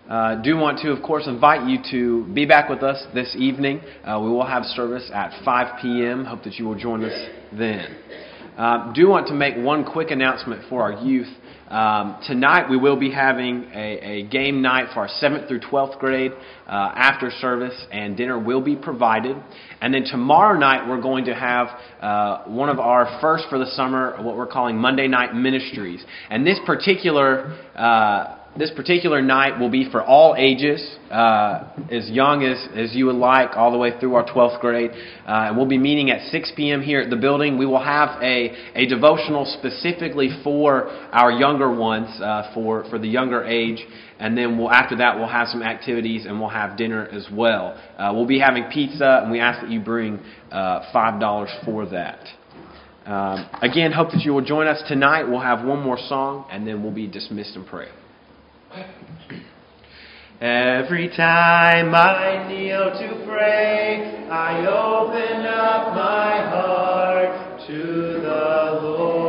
Uh, 0.08 0.36
do 0.40 0.56
want 0.56 0.78
to, 0.78 0.90
of 0.90 1.02
course, 1.02 1.24
invite 1.26 1.68
you 1.68 1.76
to 1.90 2.32
be 2.32 2.46
back 2.46 2.70
with 2.70 2.82
us 2.82 3.04
this 3.12 3.36
evening. 3.38 3.82
Uh, 4.02 4.18
we 4.18 4.30
will 4.30 4.46
have 4.46 4.64
service 4.64 5.10
at 5.12 5.38
5 5.44 5.82
p.m. 5.82 6.24
Hope 6.24 6.44
that 6.44 6.54
you 6.54 6.64
will 6.64 6.78
join 6.78 7.04
us 7.04 7.28
then. 7.52 7.94
Uh, 8.56 8.90
do 8.94 9.06
want 9.06 9.28
to 9.28 9.34
make 9.34 9.54
one 9.58 9.84
quick 9.84 10.10
announcement 10.10 10.62
for 10.70 10.80
our 10.80 11.04
youth. 11.04 11.28
Um, 11.68 12.18
tonight 12.26 12.70
we 12.70 12.78
will 12.78 12.98
be 12.98 13.10
having 13.10 13.64
a, 13.74 14.22
a 14.22 14.22
game 14.28 14.62
night 14.62 14.88
for 14.94 15.00
our 15.00 15.08
7th 15.08 15.48
through 15.48 15.60
12th 15.60 15.98
grade 15.98 16.32
uh, 16.32 16.92
after 16.94 17.30
service, 17.30 17.74
and 17.92 18.16
dinner 18.16 18.38
will 18.38 18.62
be 18.62 18.74
provided. 18.74 19.36
And 19.82 19.92
then 19.92 20.04
tomorrow 20.04 20.58
night 20.58 20.88
we're 20.88 21.02
going 21.02 21.26
to 21.26 21.34
have 21.34 21.68
uh, 22.00 22.44
one 22.44 22.70
of 22.70 22.78
our 22.78 23.18
first 23.20 23.44
for 23.50 23.58
the 23.58 23.66
summer, 23.66 24.16
what 24.22 24.34
we're 24.34 24.46
calling 24.46 24.78
Monday 24.78 25.08
Night 25.08 25.34
Ministries. 25.34 26.02
And 26.30 26.46
this 26.46 26.58
particular 26.64 27.54
uh, 27.74 28.37
this 28.56 28.70
particular 28.74 29.22
night 29.22 29.58
will 29.60 29.70
be 29.70 29.88
for 29.90 30.02
all 30.02 30.34
ages, 30.36 30.96
uh, 31.10 31.70
as 31.92 32.08
young 32.10 32.42
as, 32.42 32.68
as 32.74 32.94
you 32.94 33.06
would 33.06 33.14
like, 33.14 33.50
all 33.56 33.70
the 33.70 33.78
way 33.78 33.98
through 34.00 34.14
our 34.14 34.24
12th 34.24 34.60
grade. 34.60 34.90
Uh, 35.26 35.52
we'll 35.56 35.66
be 35.66 35.78
meeting 35.78 36.10
at 36.10 36.28
6 36.30 36.52
p.m. 36.56 36.82
here 36.82 37.00
at 37.00 37.10
the 37.10 37.16
building. 37.16 37.56
We 37.56 37.66
will 37.66 37.82
have 37.82 38.20
a, 38.20 38.54
a 38.74 38.86
devotional 38.86 39.44
specifically 39.58 40.30
for 40.42 40.88
our 41.12 41.30
younger 41.30 41.72
ones, 41.72 42.08
uh, 42.20 42.50
for, 42.52 42.88
for 42.90 42.98
the 42.98 43.06
younger 43.06 43.44
age. 43.44 43.84
And 44.18 44.36
then 44.36 44.58
we'll, 44.58 44.70
after 44.70 44.96
that, 44.96 45.16
we'll 45.16 45.28
have 45.28 45.48
some 45.48 45.62
activities 45.62 46.26
and 46.26 46.40
we'll 46.40 46.48
have 46.48 46.76
dinner 46.76 47.06
as 47.06 47.28
well. 47.32 47.80
Uh, 47.96 48.12
we'll 48.12 48.26
be 48.26 48.40
having 48.40 48.64
pizza, 48.72 49.20
and 49.22 49.30
we 49.30 49.38
ask 49.38 49.60
that 49.60 49.70
you 49.70 49.78
bring 49.80 50.18
uh, 50.50 50.90
$5 50.92 51.64
for 51.64 51.86
that. 51.86 52.26
Um, 53.06 53.48
again, 53.62 53.92
hope 53.92 54.10
that 54.10 54.22
you 54.22 54.32
will 54.32 54.44
join 54.44 54.66
us 54.66 54.82
tonight. 54.88 55.22
We'll 55.22 55.40
have 55.40 55.64
one 55.64 55.80
more 55.80 55.96
song, 55.96 56.46
and 56.50 56.66
then 56.66 56.82
we'll 56.82 56.92
be 56.92 57.06
dismissed 57.06 57.54
in 57.54 57.64
prayer. 57.64 57.92
Every 60.40 61.08
time 61.08 61.94
I 61.94 62.46
kneel 62.48 62.90
to 62.90 63.26
pray, 63.26 64.26
I 64.30 64.66
open 64.66 65.46
up 65.46 65.94
my 65.94 66.48
heart 66.50 67.66
to 67.66 67.82
the 68.22 68.80
Lord. 68.82 69.27